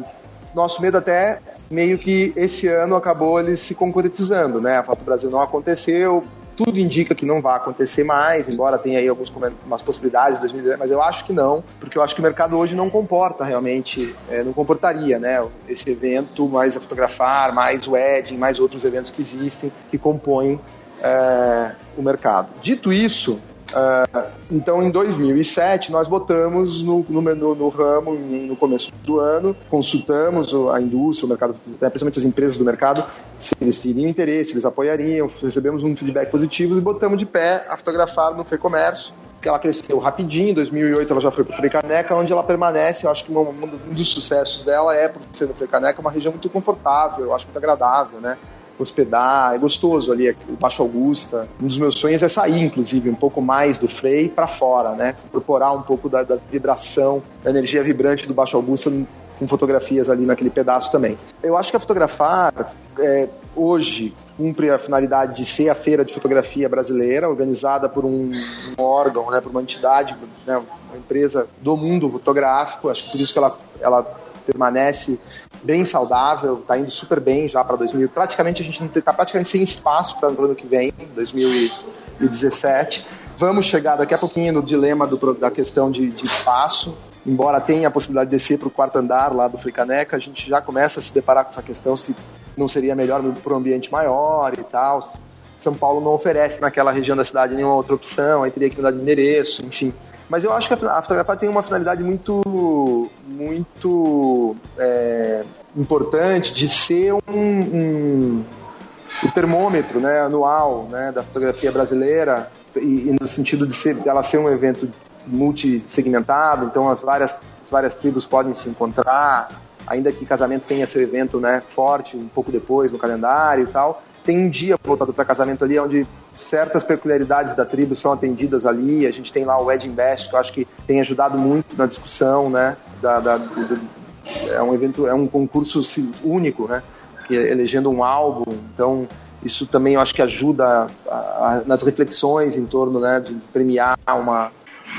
[0.54, 1.40] nosso medo até
[1.70, 4.78] meio que esse ano acabou ele se concretizando, né?
[4.78, 6.24] A Foto Brasil não aconteceu,
[6.56, 10.90] tudo indica que não vai acontecer mais, embora tenha aí algumas possibilidades em 2010, mas
[10.90, 14.42] eu acho que não, porque eu acho que o mercado hoje não comporta realmente, é,
[14.42, 15.42] não comportaria, né?
[15.66, 20.60] Esse evento, mais a fotografar, mais o wedding, mais outros eventos que existem, que compõem
[21.02, 22.48] é, o mercado.
[22.60, 23.40] Dito isso,
[23.72, 29.56] é, então em 2007 nós botamos no, no, no, no, ramo no começo do ano,
[29.68, 33.04] consultamos a indústria, o mercado, né, principalmente as empresas do mercado,
[33.38, 37.76] se eles teriam interesse, eles apoiariam, recebemos um feedback positivo e botamos de pé a
[37.76, 41.70] fotografar no Comércio que ela cresceu rapidinho, em 2008 ela já foi para o Frei
[41.70, 43.52] Caneca, onde ela permanece, eu acho que um,
[43.90, 47.46] dos sucessos dela é, por ser no Frei Caneca, uma região muito confortável, eu acho
[47.46, 48.36] muito agradável, né?
[48.82, 51.48] Hospedar, é gostoso ali, o Baixo Augusta.
[51.60, 55.16] Um dos meus sonhos é sair, inclusive, um pouco mais do Frei para fora, né?
[55.26, 58.90] Incorporar um pouco da, da, vibração, da energia vibrante do Baixo Augusta
[59.38, 61.18] com fotografias ali naquele pedaço também.
[61.42, 66.12] Eu acho que a fotografar é, hoje cumpre a finalidade de ser a feira de
[66.12, 70.16] fotografia brasileira, organizada por um, um órgão, né, por uma entidade,
[70.46, 72.90] né, uma empresa do mundo fotográfico.
[72.90, 75.18] Acho que por isso que ela, ela permanece
[75.62, 78.08] bem saudável, está indo super bem já para 2000.
[78.08, 83.06] Praticamente a gente está praticamente sem espaço para o ano que vem, 2017.
[83.36, 86.96] Vamos chegar daqui a pouquinho no dilema do, da questão de, de espaço.
[87.26, 90.48] Embora tenha a possibilidade de descer para o quarto andar lá do Fricaneca, a gente
[90.48, 92.14] já começa a se deparar com essa questão se
[92.56, 95.00] não seria melhor para um ambiente maior e tal.
[95.56, 98.92] São Paulo não oferece naquela região da cidade nenhuma outra opção, aí teria que mudar
[98.92, 99.92] de endereço, enfim.
[100.30, 105.42] Mas eu acho que a fotografia tem uma finalidade muito, muito é,
[105.76, 108.44] importante de ser um, um,
[109.24, 114.22] o termômetro né, anual né, da fotografia brasileira e, e no sentido de ser, ela
[114.22, 114.88] ser um evento
[115.26, 119.50] multissegmentado, então as várias, as várias tribos podem se encontrar,
[119.84, 124.00] ainda que casamento tenha seu evento né, forte um pouco depois no calendário e tal.
[124.24, 126.06] Tem um dia voltado para casamento ali onde
[126.36, 129.06] certas peculiaridades da tribo são atendidas ali.
[129.06, 131.86] A gente tem lá o Wedding Best, que eu acho que tem ajudado muito na
[131.86, 132.76] discussão, né?
[133.00, 133.80] Da, da do,
[134.48, 135.80] é um evento, é um concurso
[136.24, 136.82] único, né?
[137.26, 138.52] Que é elegendo um álbum.
[138.74, 139.08] Então
[139.42, 143.20] isso também eu acho que ajuda a, a, nas reflexões em torno, né?
[143.20, 144.50] De premiar uma,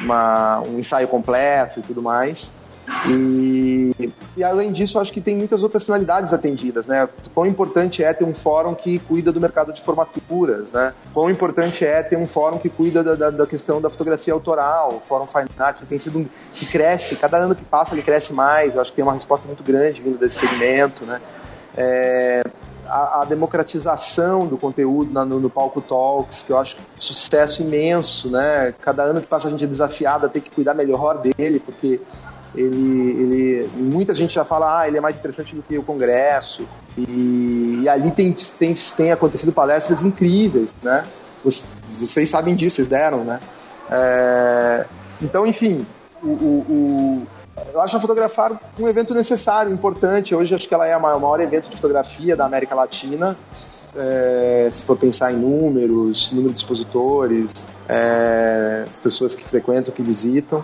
[0.02, 2.52] uma um ensaio completo e tudo mais.
[3.08, 7.08] E, e, além disso, acho que tem muitas outras finalidades atendidas, né?
[7.34, 10.94] Quão importante é ter um fórum que cuida do mercado de formaturas, né?
[11.14, 14.96] Quão importante é ter um fórum que cuida da, da, da questão da fotografia autoral,
[14.96, 18.04] o Fórum Fine Art, que tem sido um, que cresce, cada ano que passa ele
[18.04, 18.76] cresce mais.
[18.76, 21.20] Eu acho que tem uma resposta muito grande vindo desse segmento, né?
[21.76, 22.44] É,
[22.86, 28.30] a, a, democratização do conteúdo na, no, no, Palco Talks, que eu acho sucesso imenso,
[28.30, 28.74] né?
[28.82, 32.02] Cada ano que passa a gente é desafiado a ter que cuidar melhor dele, porque
[32.54, 36.68] Ele, ele, muita gente já fala, ah, ele é mais interessante do que o Congresso.
[36.98, 41.06] E, e ali tem, tem, tem acontecido palestras incríveis, né?
[41.44, 43.40] Vocês sabem disso, vocês deram, né?
[43.90, 44.86] É,
[45.22, 45.86] então, enfim,
[46.22, 47.28] o, o, o,
[47.74, 50.36] eu acho a Fotografar um evento necessário, importante.
[50.36, 53.38] Hoje acho que ela é o maior evento de fotografia da América Latina.
[53.96, 60.02] É, se for pensar em números, número de expositores, é, as pessoas que frequentam, que
[60.02, 60.64] visitam.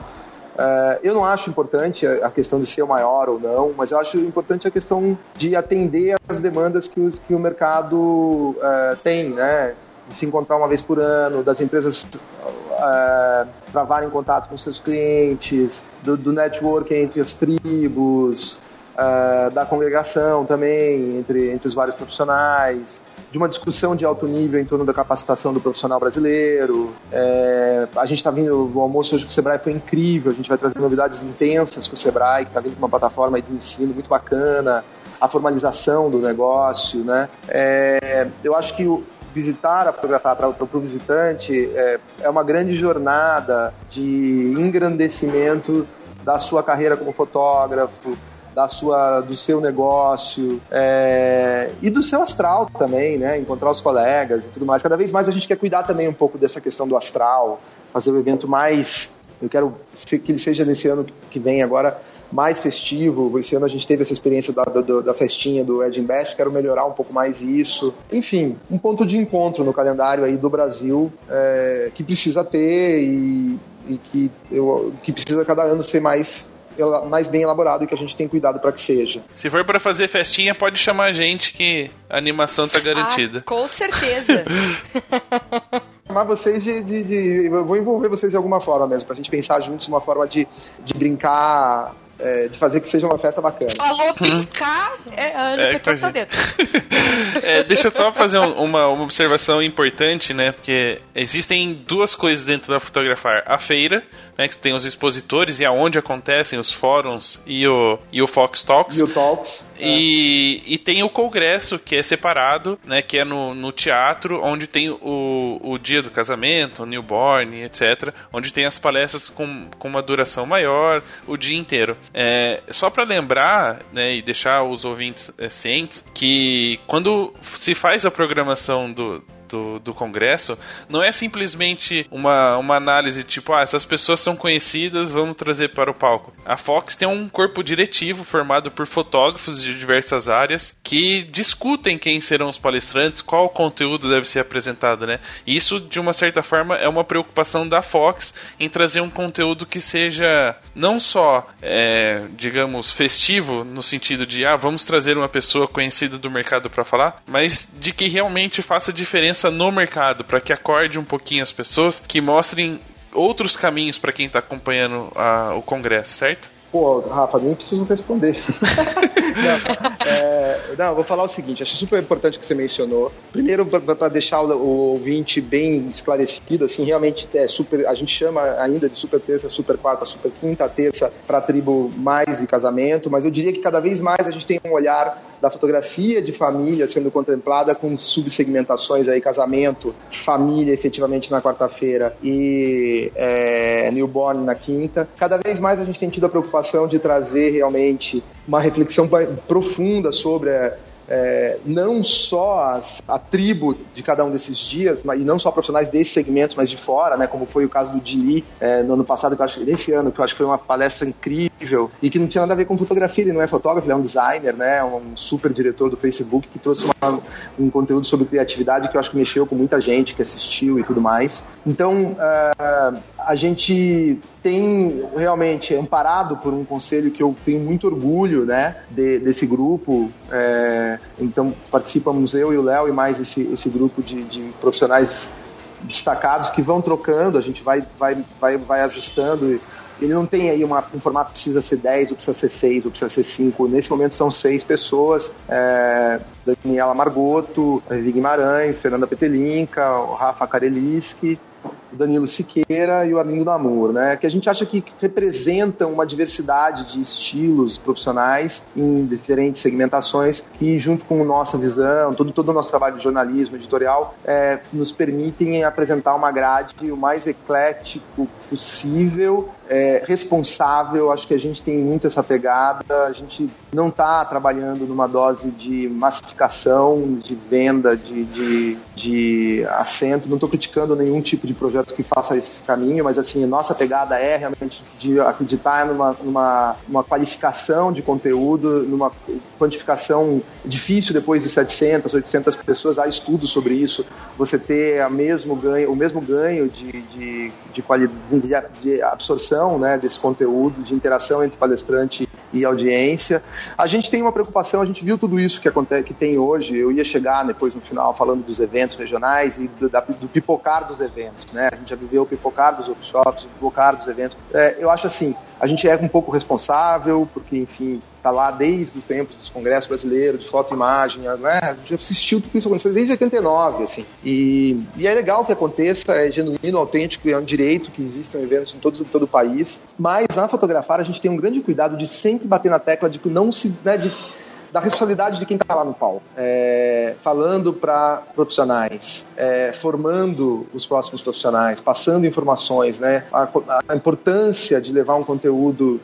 [0.57, 3.99] Uh, eu não acho importante a questão de ser o maior ou não, mas eu
[3.99, 9.29] acho importante a questão de atender às demandas que, os, que o mercado uh, tem,
[9.29, 9.75] né?
[10.07, 15.83] De se encontrar uma vez por ano, das empresas uh, travarem contato com seus clientes,
[16.01, 18.59] do, do network entre as tribos,
[19.53, 22.99] da congregação também, entre, entre os vários profissionais
[23.31, 26.93] de uma discussão de alto nível em torno da capacitação do profissional brasileiro.
[27.11, 30.47] É, a gente está vindo, o almoço hoje com o Sebrae foi incrível, a gente
[30.47, 33.93] vai trazer novidades intensas com o Sebrae, que está vindo com uma plataforma de ensino
[33.93, 34.83] muito bacana,
[35.19, 37.27] a formalização do negócio, né?
[37.47, 39.03] É, eu acho que o,
[39.33, 45.87] visitar a fotografar para o visitante é, é uma grande jornada de engrandecimento
[46.23, 48.17] da sua carreira como fotógrafo,
[48.57, 53.37] da sua, do seu negócio é, e do seu astral também, né?
[53.37, 54.81] Encontrar os colegas e tudo mais.
[54.81, 57.61] Cada vez mais a gente quer cuidar também um pouco dessa questão do astral,
[57.93, 59.13] fazer o evento mais.
[59.39, 59.75] Eu quero
[60.07, 62.01] que ele seja nesse ano que vem agora
[62.31, 63.37] mais festivo.
[63.37, 66.51] Esse ano a gente teve essa experiência da, da, da festinha do Edin Best, quero
[66.51, 67.93] melhorar um pouco mais isso.
[68.11, 73.59] Enfim, um ponto de encontro no calendário aí do Brasil é, que precisa ter e,
[73.87, 76.49] e que, eu, que precisa cada ano ser mais
[77.09, 79.21] mais bem elaborado e que a gente tem cuidado para que seja.
[79.35, 83.39] Se for para fazer festinha, pode chamar a gente que a animação tá garantida.
[83.39, 84.43] Ah, com certeza.
[86.07, 89.29] chamar vocês de, de, de, Eu vou envolver vocês de alguma forma mesmo, pra gente
[89.29, 90.47] pensar juntos uma forma de,
[90.83, 93.73] de brincar é, de fazer que seja uma festa bacana.
[93.75, 96.37] Falou brincar, é, a Ana é, tá dentro.
[97.43, 100.51] é, deixa eu só fazer um, uma, uma observação importante, né?
[100.51, 103.43] Porque existem duas coisas dentro da fotografar.
[103.45, 104.03] A feira,
[104.37, 104.47] né?
[104.47, 108.97] Que tem os expositores e aonde acontecem os fóruns e o, e o Fox Talks.
[108.97, 109.65] E o Talks.
[109.79, 110.73] E, é.
[110.73, 113.01] e tem o congresso, que é separado, né?
[113.01, 118.13] Que é no, no teatro, onde tem o, o dia do casamento, o newborn, etc.
[118.31, 121.97] Onde tem as palestras com, com uma duração maior o dia inteiro.
[122.13, 124.15] É, só para lembrar, né?
[124.15, 129.93] E deixar os ouvintes é, cientes que quando se faz a programação do, do, do
[129.93, 130.57] Congresso
[130.89, 135.91] não é simplesmente uma, uma análise tipo, ah, essas pessoas são conhecidas, vamos trazer para
[135.91, 136.33] o palco.
[136.45, 142.19] A Fox tem um corpo diretivo formado por fotógrafos de diversas áreas que discutem quem
[142.19, 145.19] serão os palestrantes, qual conteúdo deve ser apresentado, né?
[145.45, 149.79] Isso, de uma certa forma, é uma preocupação da Fox em trazer um conteúdo que
[149.79, 156.17] seja não só, é, digamos, festivo, no sentido de, ah, vamos trazer uma pessoa conhecida
[156.17, 160.99] do mercado para falar, mas de que realmente faça diferença no mercado para que acorde
[160.99, 162.79] um pouquinho as pessoas, que mostrem
[163.13, 166.57] outros caminhos para quem está acompanhando a, o congresso, certo?
[166.71, 168.35] Pô, Rafa, nem preciso responder.
[169.41, 173.11] não, é, não, vou falar o seguinte: acho super importante que você mencionou.
[173.31, 177.87] Primeiro, para deixar o, o, ouvinte bem esclarecido, assim, realmente é super.
[177.87, 182.39] A gente chama ainda de super terça, super quarta, super quinta terça para tribo mais
[182.39, 185.49] de casamento, mas eu diria que cada vez mais a gente tem um olhar da
[185.49, 193.91] fotografia de família sendo contemplada com subsegmentações aí, casamento, família efetivamente na quarta-feira e é,
[193.91, 195.07] newborn na quinta.
[195.17, 199.09] Cada vez mais a gente tem tido a preocupação de trazer realmente uma reflexão
[199.47, 200.51] profunda sobre
[201.09, 205.51] é, não só as, a tribo de cada um desses dias, mas, e não só
[205.51, 208.93] profissionais desses segmentos, mas de fora, né, como foi o caso do Dili é, no
[208.93, 211.51] ano passado, que eu acho, nesse ano, que eu acho que foi uma palestra incrível
[212.01, 213.95] e que não tinha nada a ver com fotografia, ele não é fotógrafo, ele é
[213.95, 217.19] um designer, né, um super diretor do Facebook que trouxe uma,
[217.59, 220.83] um conteúdo sobre criatividade que eu acho que mexeu com muita gente que assistiu e
[220.83, 221.45] tudo mais.
[221.65, 228.45] Então, uh, a gente tem realmente amparado por um conselho que eu tenho muito orgulho,
[228.45, 230.11] né, de, desse grupo.
[230.31, 235.29] É, então participamos eu e o Léo e mais esse, esse grupo de, de profissionais
[235.83, 239.59] destacados que vão trocando, a gente vai, vai, vai, vai ajustando.
[240.01, 242.85] Ele não tem aí uma, um formato que precisa ser 10, ou precisa ser 6,
[242.85, 243.67] ou precisa ser 5.
[243.67, 245.33] Nesse momento são seis pessoas.
[245.49, 249.83] É, Daniela Margoto, Guimarães, Fernanda Petelinka,
[250.17, 251.39] Rafa Kareliski,
[251.97, 254.15] Danilo Siqueira e o Arlindo Namur, né?
[254.15, 260.77] Que a gente acha que representam uma diversidade de estilos profissionais em diferentes segmentações que,
[260.77, 265.63] junto com nossa visão, todo, todo o nosso trabalho de jornalismo editorial, é, nos permitem
[265.63, 272.07] apresentar uma grade o mais eclético possível é, responsável, acho que a gente tem muito
[272.07, 278.77] essa pegada, a gente não está trabalhando numa dose de massificação, de venda, de, de,
[278.95, 283.45] de assento, não estou criticando nenhum tipo de projeto que faça esse caminho, mas assim,
[283.45, 289.11] nossa pegada é realmente de acreditar numa, numa uma qualificação de conteúdo, numa
[289.59, 294.05] quantificação difícil depois de 700, 800 pessoas, há estudos sobre isso,
[294.37, 299.97] você ter a mesmo ganho, o mesmo ganho de, de, de, qualidade, de absorção né,
[299.97, 303.43] desse conteúdo, de interação entre palestrante e audiência.
[303.77, 306.75] A gente tem uma preocupação, a gente viu tudo isso que, acontece, que tem hoje,
[306.77, 310.87] eu ia chegar depois no final falando dos eventos regionais e do, da, do pipocar
[310.87, 311.66] dos eventos, né?
[311.71, 314.37] A gente já viveu o pipocar dos workshops, o pipocar dos eventos.
[314.53, 318.99] É, eu acho assim, a gente é um pouco responsável, porque, enfim, está lá desde
[318.99, 321.59] os tempos dos congressos brasileiros, de foto e imagem, né?
[321.61, 324.05] A gente assistiu tudo isso acontecendo desde 89, assim.
[324.23, 328.75] E, e é legal que aconteça, é genuíno, autêntico, é um direito que existam eventos
[328.75, 329.83] em todo, todo o país.
[329.97, 333.17] Mas na fotografar a gente tem um grande cuidado de sempre bater na tecla de
[333.17, 333.73] que não se.
[333.83, 334.11] Né, de,
[334.71, 340.85] da responsabilidade de quem está lá no palco, é, falando para profissionais, é, formando os
[340.85, 343.47] próximos profissionais, passando informações, né, a,
[343.87, 345.99] a importância de levar um conteúdo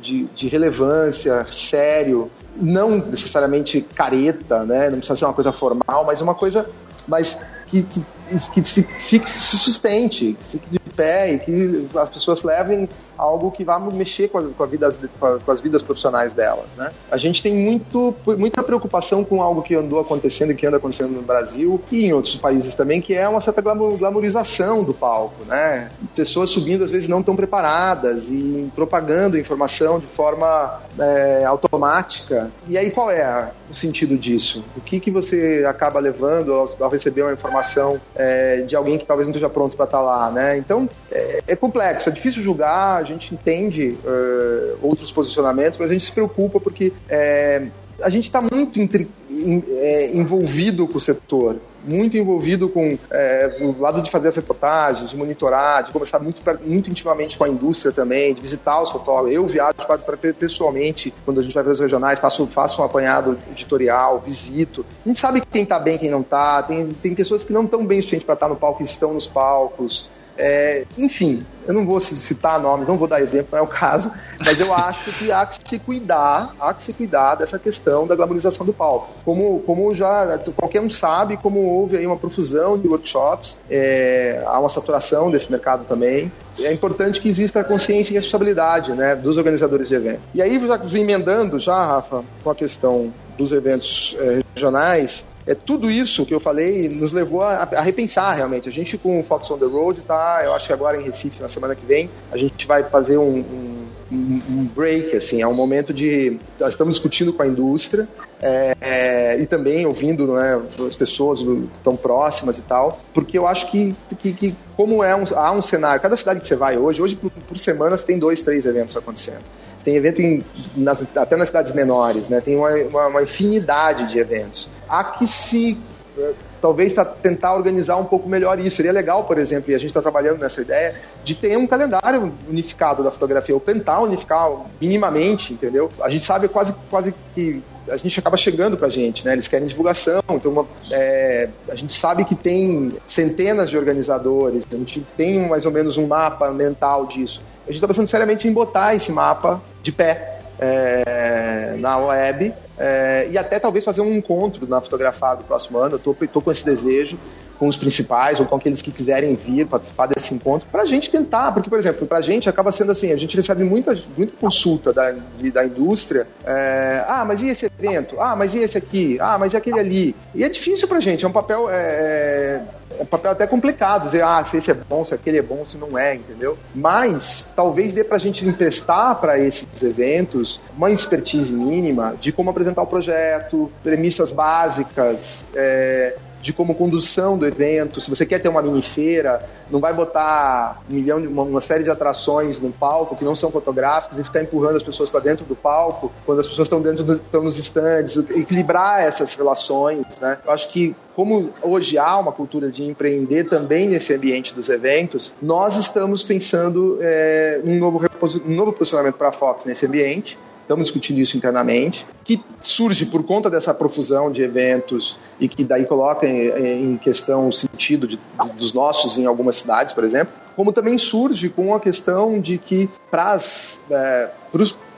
[0.00, 4.88] de, de relevância, sério, não necessariamente careta, né?
[4.88, 6.68] Não precisa ser uma coisa formal, mas uma coisa,
[7.06, 12.42] mas que, que, que se, fique, se sustente, que fique pé e que as pessoas
[12.42, 14.94] levem algo que vá mexer com, a, com, a vida,
[15.44, 16.90] com, as vidas profissionais delas, né?
[17.10, 21.10] A gente tem muito, muita preocupação com algo que andou acontecendo e que anda acontecendo
[21.10, 25.90] no Brasil e em outros países também, que é uma certa glamorização do palco, né?
[26.14, 32.50] Pessoas subindo às vezes não tão preparadas e propagando informação de forma é, automática.
[32.68, 34.64] E aí qual é o sentido disso?
[34.76, 39.06] O que que você acaba levando ao, ao receber uma informação é, de alguém que
[39.06, 40.58] talvez não esteja pronto para estar tá lá, né?
[40.58, 45.92] Então é, é, complexo, é difícil julgar, a gente entende uh, outros posicionamentos, mas a
[45.92, 47.66] gente se preocupa porque é,
[48.02, 48.78] a gente está muito
[49.78, 55.10] é, envolvido com o setor, muito envolvido com é, o lado de fazer as reportagens,
[55.10, 59.32] de monitorar, de conversar muito, muito intimamente com a indústria também, de visitar os fotógrafos.
[59.32, 62.84] Eu viajo para, para, pessoalmente, quando a gente vai ver os regionais, faço, faço um
[62.84, 64.84] apanhado editorial, visito.
[65.04, 66.62] A gente sabe quem está bem, quem não está.
[66.62, 69.26] Tem, tem pessoas que não estão bem suficiente para estar no palco e estão nos
[69.26, 70.08] palcos.
[70.42, 74.10] É, enfim, eu não vou citar nomes, não vou dar exemplo, não é o caso,
[74.38, 78.16] mas eu acho que há que se cuidar, há que se cuidar dessa questão da
[78.16, 79.10] glamorização do palco.
[79.22, 84.58] Como, como já qualquer um sabe, como houve aí uma profusão de workshops, é, há
[84.58, 86.32] uma saturação desse mercado também.
[86.58, 90.22] É importante que exista consciência e responsabilidade né, dos organizadores de eventos.
[90.34, 95.90] E aí, já emendando já, Rafa, com a questão dos eventos é, regionais, é, tudo
[95.90, 98.68] isso que eu falei nos levou a, a, repensar realmente.
[98.68, 101.42] A gente com o Fox on the Road tá, eu acho que agora em Recife,
[101.42, 103.44] na semana que vem, a gente vai fazer um,
[104.12, 106.38] um, um break, assim, é um momento de.
[106.60, 108.08] Nós estamos discutindo com a indústria
[108.40, 111.44] é, é, e também ouvindo né, as pessoas
[111.82, 115.60] tão próximas e tal, porque eu acho que, que, que como é um, há um
[115.60, 118.66] cenário, cada cidade que você vai hoje, hoje por, por semana você tem dois, três
[118.66, 119.42] eventos acontecendo
[119.82, 120.44] tem evento em,
[120.76, 122.40] nas, até nas cidades menores, né?
[122.40, 124.68] Tem uma, uma, uma infinidade de eventos.
[124.88, 125.78] Há que se
[126.18, 128.76] eh, talvez tentar organizar um pouco melhor isso.
[128.76, 132.32] Seria legal, por exemplo, e a gente está trabalhando nessa ideia, de ter um calendário
[132.48, 134.50] unificado da fotografia, ou tentar unificar
[134.80, 135.90] minimamente, entendeu?
[136.02, 139.32] A gente sabe quase, quase que a gente acaba chegando para a gente, né?
[139.32, 144.76] Eles querem divulgação, então uma, é, a gente sabe que tem centenas de organizadores, a
[144.76, 148.52] gente tem mais ou menos um mapa mental disso a gente está pensando seriamente em
[148.52, 154.66] botar esse mapa de pé é, na web é, e até talvez fazer um encontro
[154.66, 156.00] na fotografada do próximo ano.
[156.04, 157.16] Eu estou com esse desejo
[157.60, 161.10] com os principais ou com aqueles que quiserem vir participar desse encontro, para a gente
[161.10, 164.32] tentar, porque, por exemplo, para a gente acaba sendo assim, a gente recebe muita, muita
[164.40, 168.18] consulta da, de, da indústria, é, ah, mas e esse evento?
[168.18, 169.18] Ah, mas e esse aqui?
[169.20, 170.16] Ah, mas e aquele ali?
[170.34, 171.68] E é difícil para a gente, é um papel...
[171.68, 172.62] É,
[172.98, 175.64] é um papel até complicado dizer, ah, se esse é bom, se aquele é bom,
[175.66, 176.58] se não é, entendeu?
[176.74, 182.50] Mas talvez dê para a gente emprestar para esses eventos uma expertise mínima de como
[182.50, 188.00] apresentar o projeto, premissas básicas, é, de como condução do evento.
[188.00, 191.60] Se você quer ter uma mini feira, não vai botar um milhão de, uma, uma,
[191.60, 195.20] série de atrações no palco que não são fotográficas e ficar empurrando as pessoas para
[195.20, 200.04] dentro do palco quando as pessoas estão dentro do, estão nos estandes, equilibrar essas relações,
[200.20, 200.38] né?
[200.44, 205.34] Eu acho que como hoje há uma cultura de empreender também nesse ambiente dos eventos,
[205.42, 208.00] nós estamos pensando é, um novo
[208.46, 210.38] um novo posicionamento para a Fox nesse ambiente
[210.70, 215.84] estamos discutindo isso internamente, que surge por conta dessa profusão de eventos e que daí
[215.84, 218.20] coloca em, em questão o sentido de,
[218.54, 222.88] dos nossos em algumas cidades, por exemplo, como também surge com a questão de que
[223.10, 223.36] para
[223.90, 224.30] é,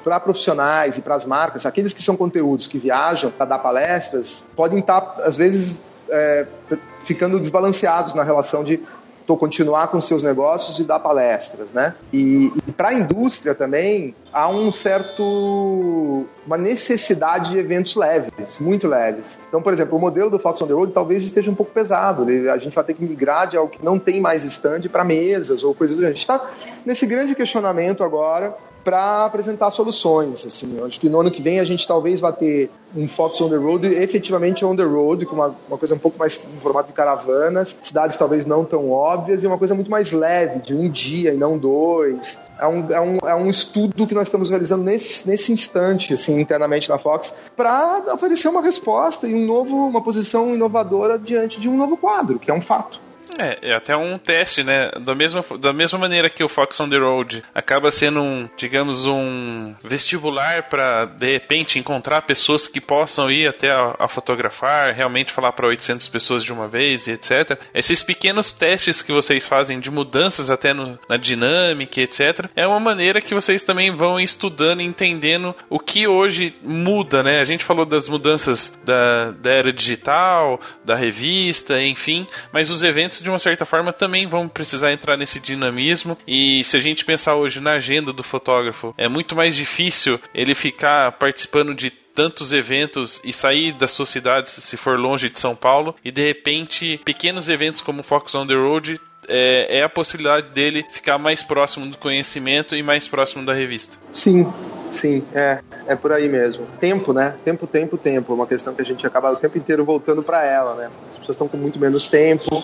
[0.05, 4.49] para profissionais e para as marcas, aqueles que são conteúdos que viajam para dar palestras,
[4.55, 6.45] podem estar, às vezes, é,
[7.05, 8.81] ficando desbalanceados na relação de
[9.27, 11.95] tô continuar com seus negócios e dar palestras, né?
[12.13, 18.89] E, e para a indústria também há um certo uma necessidade de eventos leves, muito
[18.89, 19.39] leves.
[19.49, 22.27] Então, por exemplo, o modelo do Fox on the Road talvez esteja um pouco pesado.
[22.53, 25.63] A gente vai ter que migrar de algo que não tem mais stand para mesas
[25.63, 26.13] ou coisas do gênero.
[26.13, 26.45] A gente está
[26.85, 30.47] nesse grande questionamento agora para apresentar soluções.
[30.47, 30.77] Assim.
[30.79, 33.49] Eu acho que no ano que vem a gente talvez vá ter um Fox on
[33.49, 36.89] the Road efetivamente on the road, com uma, uma coisa um pouco mais em formato
[36.89, 40.89] de caravanas, cidades talvez não tão óbvias e uma coisa muito mais leve, de um
[40.89, 42.39] dia e não dois.
[42.59, 46.39] É um, é um, é um estudo que nós estamos realizando nesse, nesse instante, assim,
[46.41, 51.69] internamente na Fox, para oferecer uma resposta e um novo, uma posição inovadora diante de
[51.69, 53.01] um novo quadro, que é um fato.
[53.39, 54.91] É, é até um teste, né?
[55.05, 59.07] Da mesma, da mesma maneira que o Fox on the Road acaba sendo um, digamos,
[59.07, 65.33] um vestibular para de repente encontrar pessoas que possam ir até a, a fotografar, realmente
[65.33, 67.59] falar para 800 pessoas de uma vez e etc.
[67.75, 72.51] Esses pequenos testes que vocês fazem de mudanças até no, na dinâmica, etc.
[72.55, 77.41] É uma maneira que vocês também vão estudando e entendendo o que hoje muda, né?
[77.41, 83.22] A gente falou das mudanças da, da era digital, da revista, enfim, mas os eventos
[83.23, 86.17] de uma certa forma, também vão precisar entrar nesse dinamismo.
[86.27, 90.55] E se a gente pensar hoje na agenda do fotógrafo, é muito mais difícil ele
[90.55, 95.57] ficar participando de tantos eventos e sair das suas cidades se for longe de São
[95.57, 100.51] Paulo e de repente pequenos eventos como Fox on the Road é, é, a possibilidade
[100.51, 103.97] dele ficar mais próximo do conhecimento e mais próximo da revista.
[104.13, 104.53] Sim,
[104.91, 106.67] sim, é, é por aí mesmo.
[106.81, 107.37] Tempo, né?
[107.45, 108.35] Tempo, tempo, tempo.
[108.35, 110.91] Uma questão que a gente acaba o tempo inteiro voltando para ela, né?
[111.09, 112.63] As pessoas estão com muito menos tempo,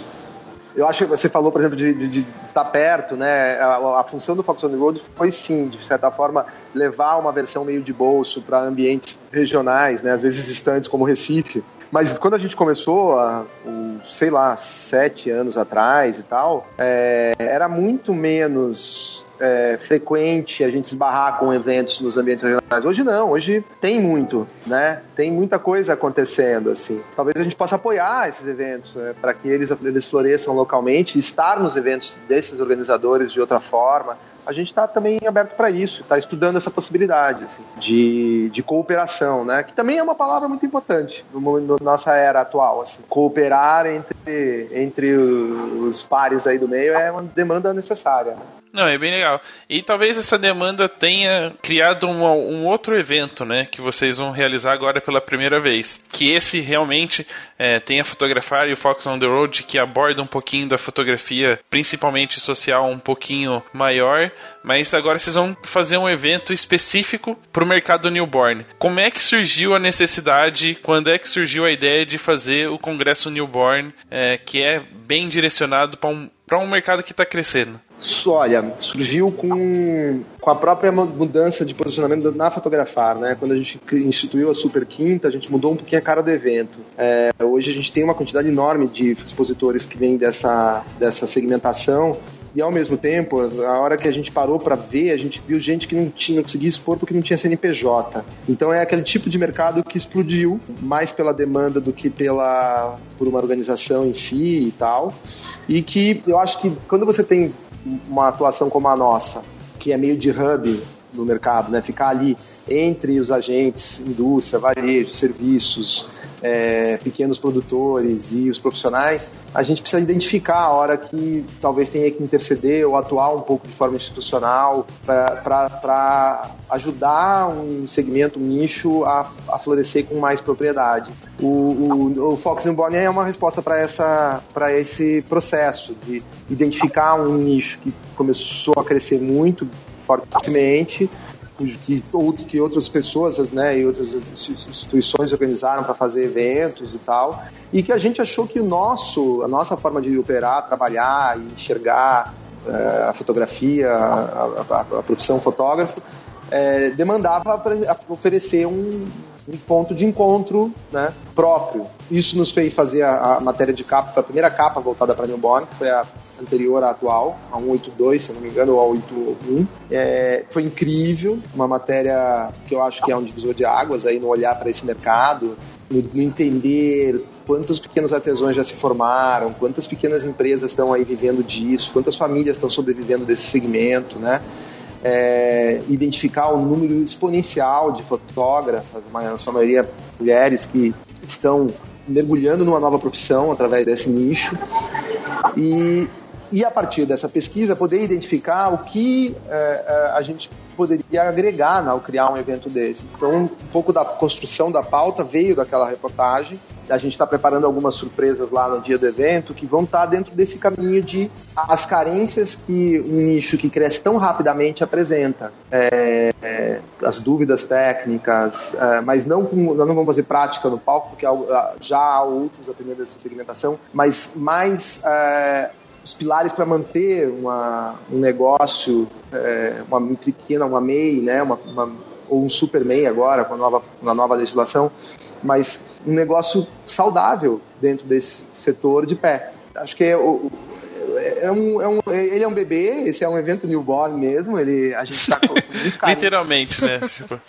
[0.79, 3.59] eu acho que você falou, por exemplo, de estar tá perto, né?
[3.59, 7.33] A, a, função do Fox on the Road foi sim, de certa forma, levar uma
[7.33, 10.13] versão meio de bolso para ambientes regionais, né?
[10.13, 11.65] Às vezes distantes, como Recife.
[11.91, 13.19] Mas quando a gente começou,
[13.67, 20.71] um, sei lá, sete anos atrás e tal, é, era muito menos é, frequente a
[20.71, 22.85] gente esbarrar com eventos nos ambientes regionais.
[22.85, 25.03] Hoje não, hoje tem muito, né?
[25.15, 27.01] Tem muita coisa acontecendo, assim.
[27.15, 31.61] Talvez a gente possa apoiar esses eventos né, para que eles, eles floresçam localmente, estar
[31.61, 34.17] nos eventos desses organizadores de outra forma
[34.49, 39.45] a gente está também aberto para isso, está estudando essa possibilidade assim, de, de cooperação,
[39.45, 39.63] né?
[39.63, 42.81] Que também é uma palavra muito importante na nossa era atual.
[42.81, 43.03] Assim.
[43.11, 48.33] Cooperar entre, entre os pares aí do meio é uma demanda necessária.
[48.33, 48.43] Né?
[48.73, 49.41] Não, é bem legal.
[49.69, 53.67] E talvez essa demanda tenha criado um, um, outro evento, né?
[53.67, 56.03] Que vocês vão realizar agora pela primeira vez.
[56.09, 57.27] Que esse realmente
[57.59, 60.79] é, tem a Fotografar e o Fox on the Road, que aborda um pouquinho da
[60.79, 64.31] fotografia, principalmente social, um pouquinho maior.
[64.63, 68.67] Mas agora vocês vão fazer um evento específico para o mercado newborn.
[68.79, 70.75] Como é que surgiu a necessidade?
[70.83, 75.29] Quando é que surgiu a ideia de fazer o Congresso Newborn, é, que é bem
[75.29, 77.81] direcionado para um, um mercado que está crescendo?
[78.27, 83.37] Olha, surgiu com, com a própria mudança de posicionamento na Fotografar, né?
[83.39, 86.31] Quando a gente instituiu a Super Quinta, a gente mudou um pouquinho a cara do
[86.31, 86.79] evento.
[86.97, 92.17] É, hoje a gente tem uma quantidade enorme de expositores que vêm dessa, dessa segmentação
[92.55, 95.61] e ao mesmo tempo, a hora que a gente parou para ver, a gente viu
[95.61, 98.25] gente que não tinha conseguido expor porque não tinha CNPJ.
[98.49, 103.29] Então é aquele tipo de mercado que explodiu mais pela demanda do que pela por
[103.29, 105.15] uma organização em si e tal.
[105.69, 107.53] E que eu acho que quando você tem
[107.85, 109.43] uma atuação como a nossa,
[109.79, 111.81] que é meio de hub no mercado, né?
[111.81, 112.37] Ficar ali
[112.69, 116.09] entre os agentes, indústria, varejo, serviços,
[116.43, 122.11] é, pequenos produtores e os profissionais, a gente precisa identificar a hora que talvez tenha
[122.11, 129.05] que interceder ou atuar um pouco de forma institucional para ajudar um segmento, um nicho
[129.05, 131.11] a, a florescer com mais propriedade.
[131.41, 137.79] O, o, o Fox Newborn é uma resposta para esse processo de identificar um nicho
[137.81, 139.69] que começou a crescer muito
[140.05, 141.11] fortemente
[141.67, 142.03] que,
[142.47, 147.43] que outras pessoas né, e outras instituições organizaram para fazer eventos e tal,
[147.73, 152.33] e que a gente achou que o nosso, a nossa forma de operar, trabalhar enxergar
[152.67, 156.01] é, a fotografia, a, a, a profissão fotógrafo,
[156.51, 157.63] é, demandava
[158.09, 159.07] oferecer um,
[159.49, 161.87] um ponto de encontro né, próprio.
[162.11, 165.27] Isso nos fez fazer a, a, matéria de capa, foi a primeira capa voltada para
[165.27, 166.05] Newborn, que foi a
[166.41, 169.67] anterior à atual, a 182, se não me engano, ou a 81.
[169.91, 174.19] É, foi incrível, uma matéria que eu acho que é um divisor de águas aí
[174.19, 175.57] no olhar para esse mercado,
[175.91, 181.43] no, no entender quantos pequenos artesãos já se formaram, quantas pequenas empresas estão aí vivendo
[181.43, 184.41] disso, quantas famílias estão sobrevivendo desse segmento, né?
[185.03, 190.93] É, identificar o número exponencial de fotógrafas, na sua maioria mulheres que
[191.25, 191.71] estão
[192.09, 194.59] mergulhando numa nova profissão através desse nicho
[195.57, 196.09] e,
[196.51, 201.91] e a partir dessa pesquisa poder identificar o que é, a gente poderia agregar né,
[201.91, 203.05] ao criar um evento desses.
[203.13, 206.61] Então, um pouco da construção da pauta veio daquela reportagem.
[206.89, 210.07] A gente está preparando algumas surpresas lá no dia do evento que vão estar tá
[210.07, 215.53] dentro desse caminho de as carências que um nicho que cresce tão rapidamente apresenta.
[215.69, 221.11] É, é, as dúvidas técnicas, é, mas não com, não vamos fazer prática no palco,
[221.11, 221.27] porque
[221.81, 225.71] já há outros atendendo essa segmentação, mas mais é,
[226.05, 231.93] os pilares para manter uma, um negócio, é, uma pequena, uma MEI, né, uma, uma,
[232.29, 234.91] ou um super MEI agora, com a nova, com a nova legislação,
[235.43, 239.53] mas um negócio saudável dentro desse setor de pé.
[239.75, 240.51] Acho que é, o,
[241.41, 244.95] é um, é um, ele é um bebê, esse é um evento newborn mesmo, ele,
[244.95, 245.41] a gente está
[246.09, 247.01] Literalmente, né?
[247.09, 247.41] Tipo...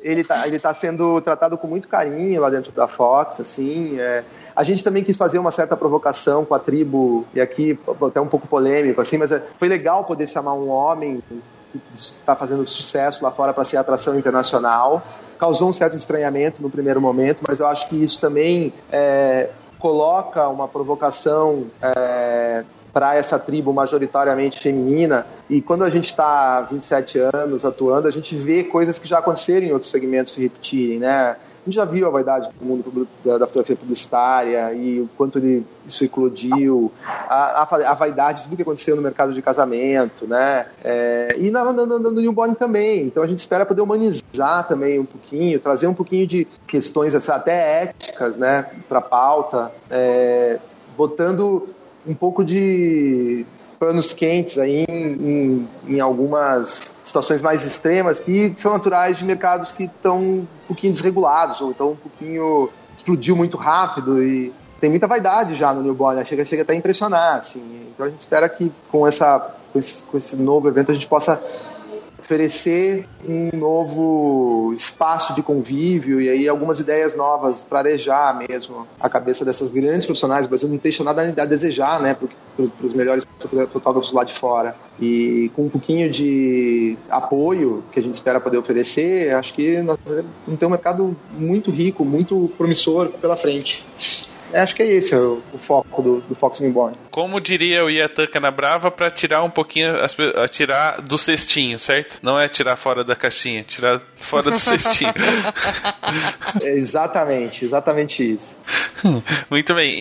[0.00, 4.24] ele está ele tá sendo tratado com muito carinho lá dentro da Fox, assim, é,
[4.60, 8.26] a gente também quis fazer uma certa provocação com a tribo, e aqui até um
[8.26, 11.42] pouco polêmico, assim, mas é, foi legal poder chamar um homem que
[11.94, 15.02] está fazendo sucesso lá fora para ser atração internacional.
[15.38, 19.48] Causou um certo estranhamento no primeiro momento, mas eu acho que isso também é,
[19.78, 25.26] coloca uma provocação é, para essa tribo majoritariamente feminina.
[25.48, 29.66] E quando a gente está 27 anos atuando, a gente vê coisas que já aconteceram
[29.66, 31.36] em outros segmentos se repetirem, né?
[31.60, 35.38] A gente já viu a vaidade do mundo da, da fotografia publicitária e o quanto
[35.38, 40.26] ele, isso eclodiu, a, a, a, vaidade de tudo que aconteceu no mercado de casamento,
[40.26, 40.66] né?
[40.82, 43.04] É, e na, na, no newborn também.
[43.04, 47.82] Então a gente espera poder humanizar também um pouquinho, trazer um pouquinho de questões até
[47.82, 50.58] éticas, né, para pauta, é,
[50.96, 51.68] botando
[52.06, 53.44] um pouco de
[53.80, 59.72] panos quentes aí em, em, em, algumas situações mais extremas que são naturais de mercados
[59.72, 65.06] que estão um pouquinho desregulados ou estão um pouquinho explodiu muito rápido e tem muita
[65.06, 66.24] vaidade já no newborn, né?
[66.26, 67.62] chega, chega até a impressionar, assim.
[67.94, 71.06] Então a gente espera que com, essa, com esse, com esse novo evento a gente
[71.06, 71.40] possa
[72.30, 79.08] oferecer um novo espaço de convívio e aí algumas ideias novas para arejar mesmo a
[79.08, 80.46] cabeça dessas grandes profissionais.
[80.46, 83.26] O Brasil não deixa nada a desejar, né, para os melhores
[83.72, 84.76] fotógrafos lá de fora.
[85.00, 89.98] E com um pouquinho de apoio que a gente espera poder oferecer, acho que nós
[90.46, 93.84] vamos ter um mercado muito rico, muito promissor pela frente.
[94.52, 96.96] Acho que é esse o, o foco do, do Fox Newborn.
[97.10, 99.94] Como diria o Iatan Canabrava, para tirar um pouquinho,
[100.50, 102.18] tirar do cestinho, certo?
[102.22, 105.12] Não é tirar fora da caixinha, tirar fora do cestinho.
[106.60, 108.56] é exatamente, exatamente isso.
[109.50, 110.00] Muito bem.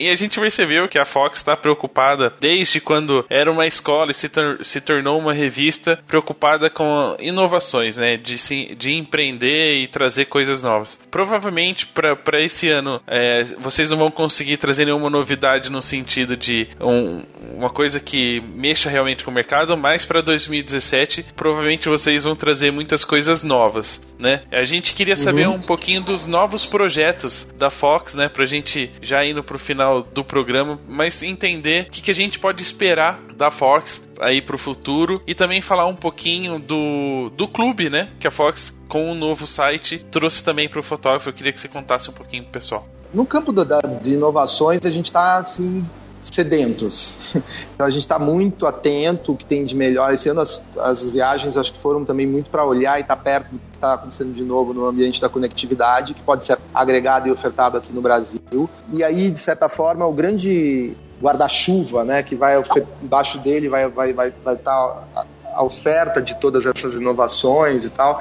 [0.00, 4.14] E a gente percebeu que a Fox está preocupada desde quando era uma escola e
[4.14, 8.16] se, tor se tornou uma revista preocupada com inovações, né?
[8.16, 10.98] De, se, de empreender e trazer coisas novas.
[11.10, 16.68] Provavelmente para esse ano é, vocês não vão conseguir trazer nenhuma novidade no sentido de
[16.80, 17.22] um,
[17.54, 22.70] uma coisa que mexa realmente com o mercado, mas para 2017 provavelmente vocês vão trazer
[22.72, 24.44] muitas coisas novas, né?
[24.50, 25.56] A gente queria saber uhum.
[25.56, 28.30] um pouquinho dos novos projetos da Fox, né?
[28.30, 32.14] Pra gente já indo pro final final do programa, mas entender o que, que a
[32.14, 37.48] gente pode esperar da Fox aí pro futuro e também falar um pouquinho do, do
[37.48, 38.10] clube, né?
[38.20, 41.28] Que a Fox, com o novo site, trouxe também pro fotógrafo.
[41.28, 42.86] Eu queria que você contasse um pouquinho pro pessoal.
[43.12, 45.84] No campo da, de inovações, a gente está assim
[46.20, 47.34] sedentos.
[47.74, 50.12] Então a gente está muito atento o que tem de melhor.
[50.12, 53.22] Esse ano as, as viagens acho que foram também muito para olhar e estar tá
[53.22, 57.26] perto do que está acontecendo de novo no ambiente da conectividade, que pode ser agregado
[57.26, 58.68] e ofertado aqui no Brasil.
[58.92, 62.62] E aí, de certa forma, o grande guarda-chuva, né, que vai
[63.02, 64.76] embaixo dele vai vai vai vai estar
[65.14, 68.20] tá a, oferta de todas essas inovações e tal.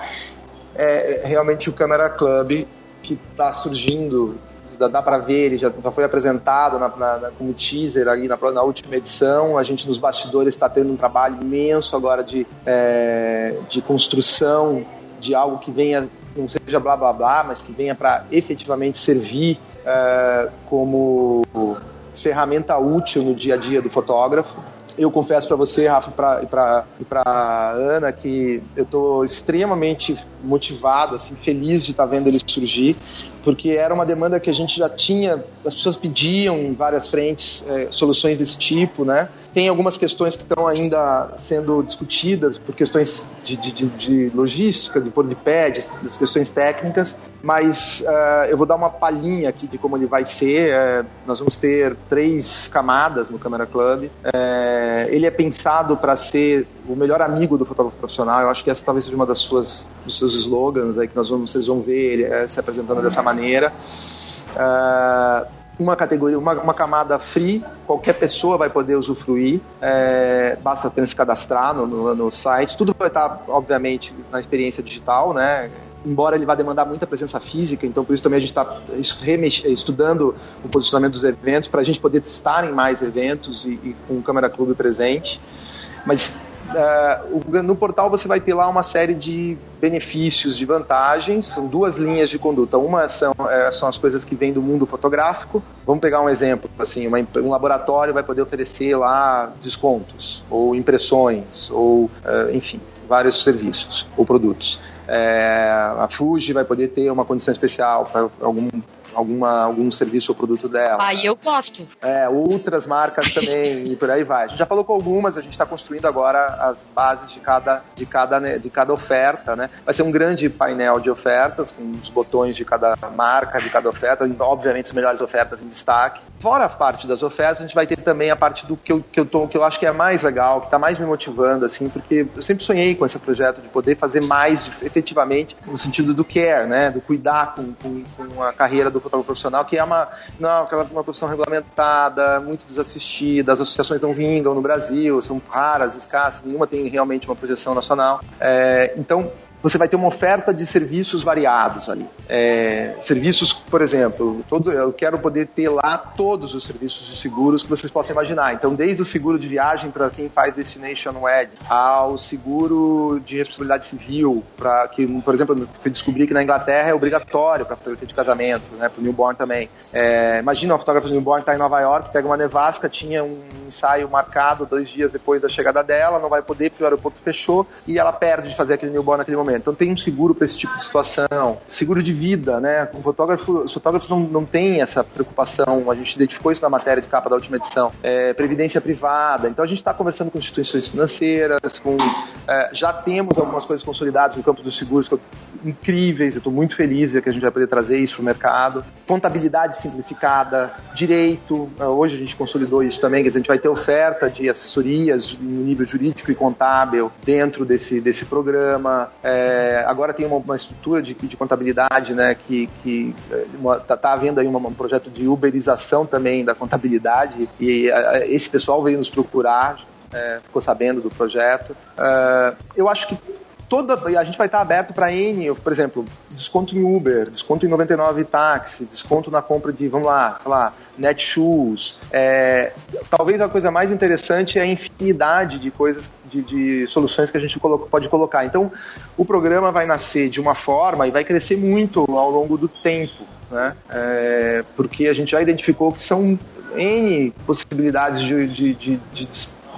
[0.76, 2.66] É realmente o Camera Club
[3.04, 4.38] que está surgindo
[4.78, 8.28] dá, dá para ver, ele já, já foi apresentado na, na, na, como teaser ali
[8.28, 9.58] na, na, última edição.
[9.58, 14.86] A gente nos bastidores está tendo um trabalho imenso agora de, é, de construção
[15.20, 19.60] de algo que venha, não seja blá blá blá, mas que venha para efetivamente servir
[19.86, 21.44] é, como
[22.14, 24.56] ferramenta útil no dia a dia do fotógrafo.
[24.98, 26.12] Eu confesso para você, Rafa,
[27.00, 32.38] e para Ana, que eu estou extremamente motivado, assim, feliz de estar tá vendo ele
[32.46, 32.98] surgir,
[33.50, 37.66] porque era uma demanda que a gente já tinha, as pessoas pediam em várias frentes
[37.68, 39.28] é, soluções desse tipo, né?
[39.56, 45.10] Tem algumas questões que estão ainda sendo discutidas por questões de, de, de logística, de
[45.10, 49.66] pôr de pé, de, das questões técnicas, mas uh, eu vou dar uma palhinha aqui
[49.66, 50.76] de como ele vai ser.
[50.76, 54.04] Uh, nós vamos ter três camadas no Camera Club.
[54.04, 58.42] Uh, ele é pensado para ser o melhor amigo do fotógrafo profissional.
[58.42, 61.30] Eu acho que essa talvez seja uma das suas dos seus slogans aí que nós
[61.30, 63.72] vamos, vocês vão ver ele se apresentando dessa maneira.
[64.56, 71.12] Uh, uma categoria, uma, uma, camada free, qualquer pessoa vai poder usufruir, é, basta apenas
[71.12, 72.76] se cadastrar no, no, no, site.
[72.76, 75.72] Tudo vai estar, obviamente, na experiência digital, né?
[76.06, 78.78] Embora ele vá demandar muita presença física, então por isso também a gente está
[79.68, 83.96] estudando o posicionamento dos eventos para a gente poder estar em mais eventos e, e
[84.06, 85.40] com o Câmera Clube presente.
[86.06, 91.46] Mas uh, no portal você vai ter lá uma série de benefícios, de vantagens.
[91.46, 92.78] São duas linhas de conduta.
[92.78, 95.64] Uma são, é, são as coisas que vêm do mundo fotográfico.
[95.86, 96.70] Vamos pegar um exemplo.
[96.78, 103.44] Assim, uma, um laboratório vai poder oferecer lá descontos, ou impressões, ou, uh, enfim, vários
[103.44, 104.80] serviços ou produtos.
[105.08, 108.70] É, a Fuji vai poder ter uma condição especial para algum
[109.14, 110.98] alguma, algum serviço ou produto dela.
[111.02, 111.88] Aí eu gosto.
[112.02, 114.46] É, outras marcas também e por aí vai.
[114.46, 117.82] A gente já falou com algumas, a gente está construindo agora as bases de cada,
[117.96, 119.70] de, cada, né, de cada oferta, né?
[119.86, 123.90] Vai ser um grande painel de ofertas com os botões de cada marca, de cada
[123.90, 126.22] oferta, obviamente as melhores ofertas em destaque.
[126.40, 129.04] Fora a parte das ofertas, a gente vai ter também a parte do que eu,
[129.12, 131.66] que eu, tô, que eu acho que é mais legal, que está mais me motivando,
[131.66, 136.14] assim, porque eu sempre sonhei com esse projeto de poder fazer mais efetivamente no sentido
[136.14, 136.90] do care, né?
[136.92, 140.08] Do cuidar com, com, com a carreira do do fotógrafo profissional, que é uma,
[140.40, 146.44] não, uma profissão regulamentada, muito desassistida, as associações não vingam no Brasil, são raras, escassas,
[146.44, 148.22] nenhuma tem realmente uma projeção nacional.
[148.40, 149.32] É, então,
[149.62, 152.06] você vai ter uma oferta de serviços variados ali.
[152.28, 157.64] É, serviços, por exemplo, todo, eu quero poder ter lá todos os serviços de seguros
[157.64, 158.54] que vocês possam imaginar.
[158.54, 163.86] Então, desde o seguro de viagem para quem faz Destination Wed, ao seguro de responsabilidade
[163.86, 168.14] civil, para que, por exemplo, eu descobri que na Inglaterra é obrigatório para fotografia de
[168.14, 169.70] casamento, né, para o newborn também.
[169.92, 173.40] É, imagina uma fotógrafa de newborn está em Nova York, pega uma nevasca, tinha um
[173.68, 177.68] ensaio marcado dois dias depois da chegada dela, não vai poder porque o aeroporto fechou
[177.88, 179.62] e ela perde de fazer aquele newborn naquele momento momento.
[179.62, 182.88] Então tem um seguro para esse tipo de situação, seguro de vida, né?
[182.94, 187.02] O fotógrafo, os fotógrafos não, não têm essa preocupação, a gente identificou isso na matéria
[187.02, 187.92] de capa da última edição.
[188.04, 191.98] É, previdência privada, então a gente está conversando com instituições financeiras, com,
[192.48, 195.10] é, já temos algumas coisas consolidadas no campo dos seguros
[195.66, 198.86] incríveis, eu estou muito feliz que a gente vai poder trazer isso para o mercado.
[199.08, 203.70] Contabilidade simplificada, direito, é, hoje a gente consolidou isso também, que a gente vai ter
[203.70, 209.10] oferta de assessorias no nível jurídico e contábil dentro desse, desse programa.
[209.24, 212.70] É, é, agora tem uma, uma estrutura de, de, contabilidade, né, que,
[213.82, 218.50] está tá havendo aí uma, um projeto de uberização também da contabilidade e a, esse
[218.50, 219.80] pessoal veio nos procurar,
[220.12, 221.76] é, ficou sabendo do projeto.
[221.98, 223.18] É, eu acho que
[223.70, 227.70] toda a gente vai estar aberto para N, por exemplo, desconto em Uber, desconto em
[227.70, 231.98] 99 táxi, desconto na compra de, vamos lá, sei lá, Netshoes.
[232.12, 232.74] É,
[233.10, 237.40] talvez a coisa mais interessante é a infinidade de coisas, de, de soluções que a
[237.40, 238.44] gente pode colocar.
[238.44, 238.72] Então,
[239.16, 243.24] o programa vai nascer de uma forma e vai crescer muito ao longo do tempo,
[243.52, 243.76] né?
[243.90, 246.40] É, porque a gente já identificou que são
[246.76, 249.30] N possibilidades de, de, de, de,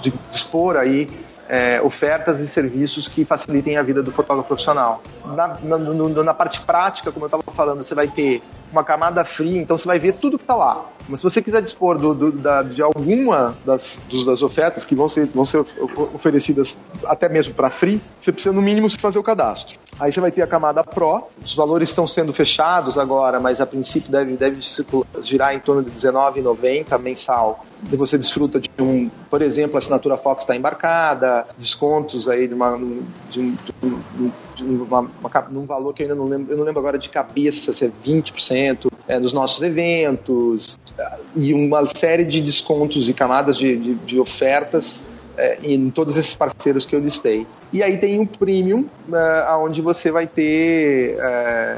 [0.02, 1.08] de dispor aí
[1.52, 5.04] é, ofertas e serviços que facilitem a vida do fotógrafo profissional.
[5.36, 8.42] Na, na, no, na parte prática, como eu estava falando, você vai ter
[8.72, 10.86] uma camada free, então você vai ver tudo que está lá.
[11.08, 15.10] Mas se você quiser dispor do, do, da, de alguma das, das ofertas que vão
[15.10, 15.66] ser, vão ser
[16.14, 19.78] oferecidas até mesmo para free, você precisa no mínimo fazer o cadastro.
[20.00, 23.66] Aí você vai ter a camada Pro, os valores estão sendo fechados agora, mas a
[23.66, 24.60] princípio deve, deve
[25.22, 27.66] girar em torno de R$19,90 mensal.
[27.92, 32.54] E você desfruta de um, por exemplo, a assinatura Fox está embarcada, descontos aí de,
[32.54, 32.78] uma,
[33.30, 33.74] de um, de
[34.24, 34.32] um,
[34.62, 37.74] uma, uma, num valor que eu ainda não lembro, eu não lembro agora de cabeça
[37.74, 40.80] se é 20% é, dos nossos eventos,
[41.36, 45.06] e uma série de descontos e camadas de, de, de ofertas
[45.38, 47.48] é, em todos esses parceiros que eu listei.
[47.72, 51.78] E aí tem um premium, é, onde você vai ter é,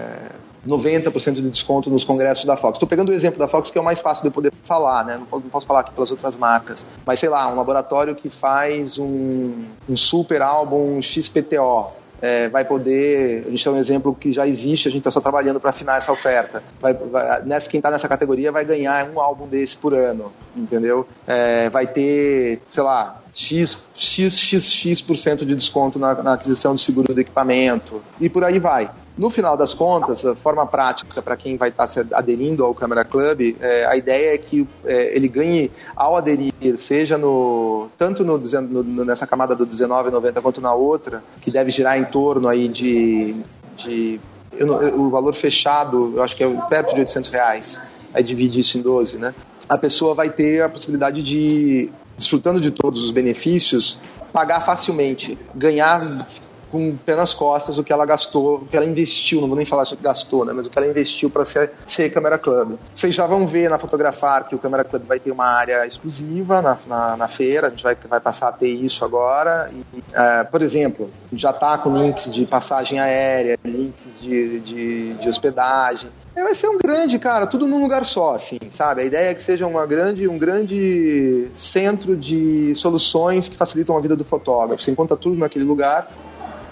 [0.67, 2.77] 90% de desconto nos congressos da Fox.
[2.77, 5.05] Estou pegando o exemplo da Fox que é o mais fácil de eu poder falar,
[5.05, 5.19] né?
[5.31, 6.85] Não posso falar aqui pelas outras marcas.
[7.05, 13.43] Mas sei lá, um laboratório que faz um, um super álbum XPTO é, vai poder.
[13.45, 15.97] A gente tem um exemplo que já existe, a gente está só trabalhando para afinar
[15.97, 16.63] essa oferta.
[16.79, 21.05] Vai, vai, nessa, quem está nessa categoria vai ganhar um álbum desse por ano, entendeu?
[21.27, 26.79] É, vai ter, sei lá, X, X, X, X% de desconto na, na aquisição do
[26.79, 28.89] seguro do equipamento e por aí vai.
[29.15, 32.73] No final das contas, a forma prática para quem vai estar tá se aderindo ao
[32.73, 38.23] Câmara Club, é, a ideia é que é, ele ganhe ao aderir, seja no tanto
[38.23, 42.67] no, no, nessa camada do 19,90 quanto na outra, que deve girar em torno aí
[42.67, 43.35] de,
[43.77, 44.19] de
[44.57, 44.67] eu,
[44.99, 47.81] o valor fechado, eu acho que é perto de 800 reais.
[48.13, 49.33] Aí divide isso em 12, né?
[49.69, 53.99] A pessoa vai ter a possibilidade de, desfrutando de todos os benefícios,
[54.31, 56.27] pagar facilmente, ganhar
[56.73, 59.55] com o pé nas costas o que ela gastou, o que ela investiu, não vou
[59.55, 62.79] nem falar que gastou, né, mas o que ela investiu para ser, ser Câmera Club.
[62.95, 66.63] Vocês já vão ver na Fotografar que o Câmera Club vai ter uma área exclusiva
[66.63, 69.69] na, na, na feira, a gente vai, vai passar a ter isso agora.
[69.71, 75.29] E, é, por exemplo, já está com links de passagem aérea, links de, de, de
[75.29, 79.01] hospedagem, é, vai ser um grande, cara, tudo num lugar só, assim, sabe?
[79.01, 84.01] A ideia é que seja uma grande, um grande centro de soluções que facilitam a
[84.01, 84.81] vida do fotógrafo.
[84.81, 86.09] Você encontra tudo naquele lugar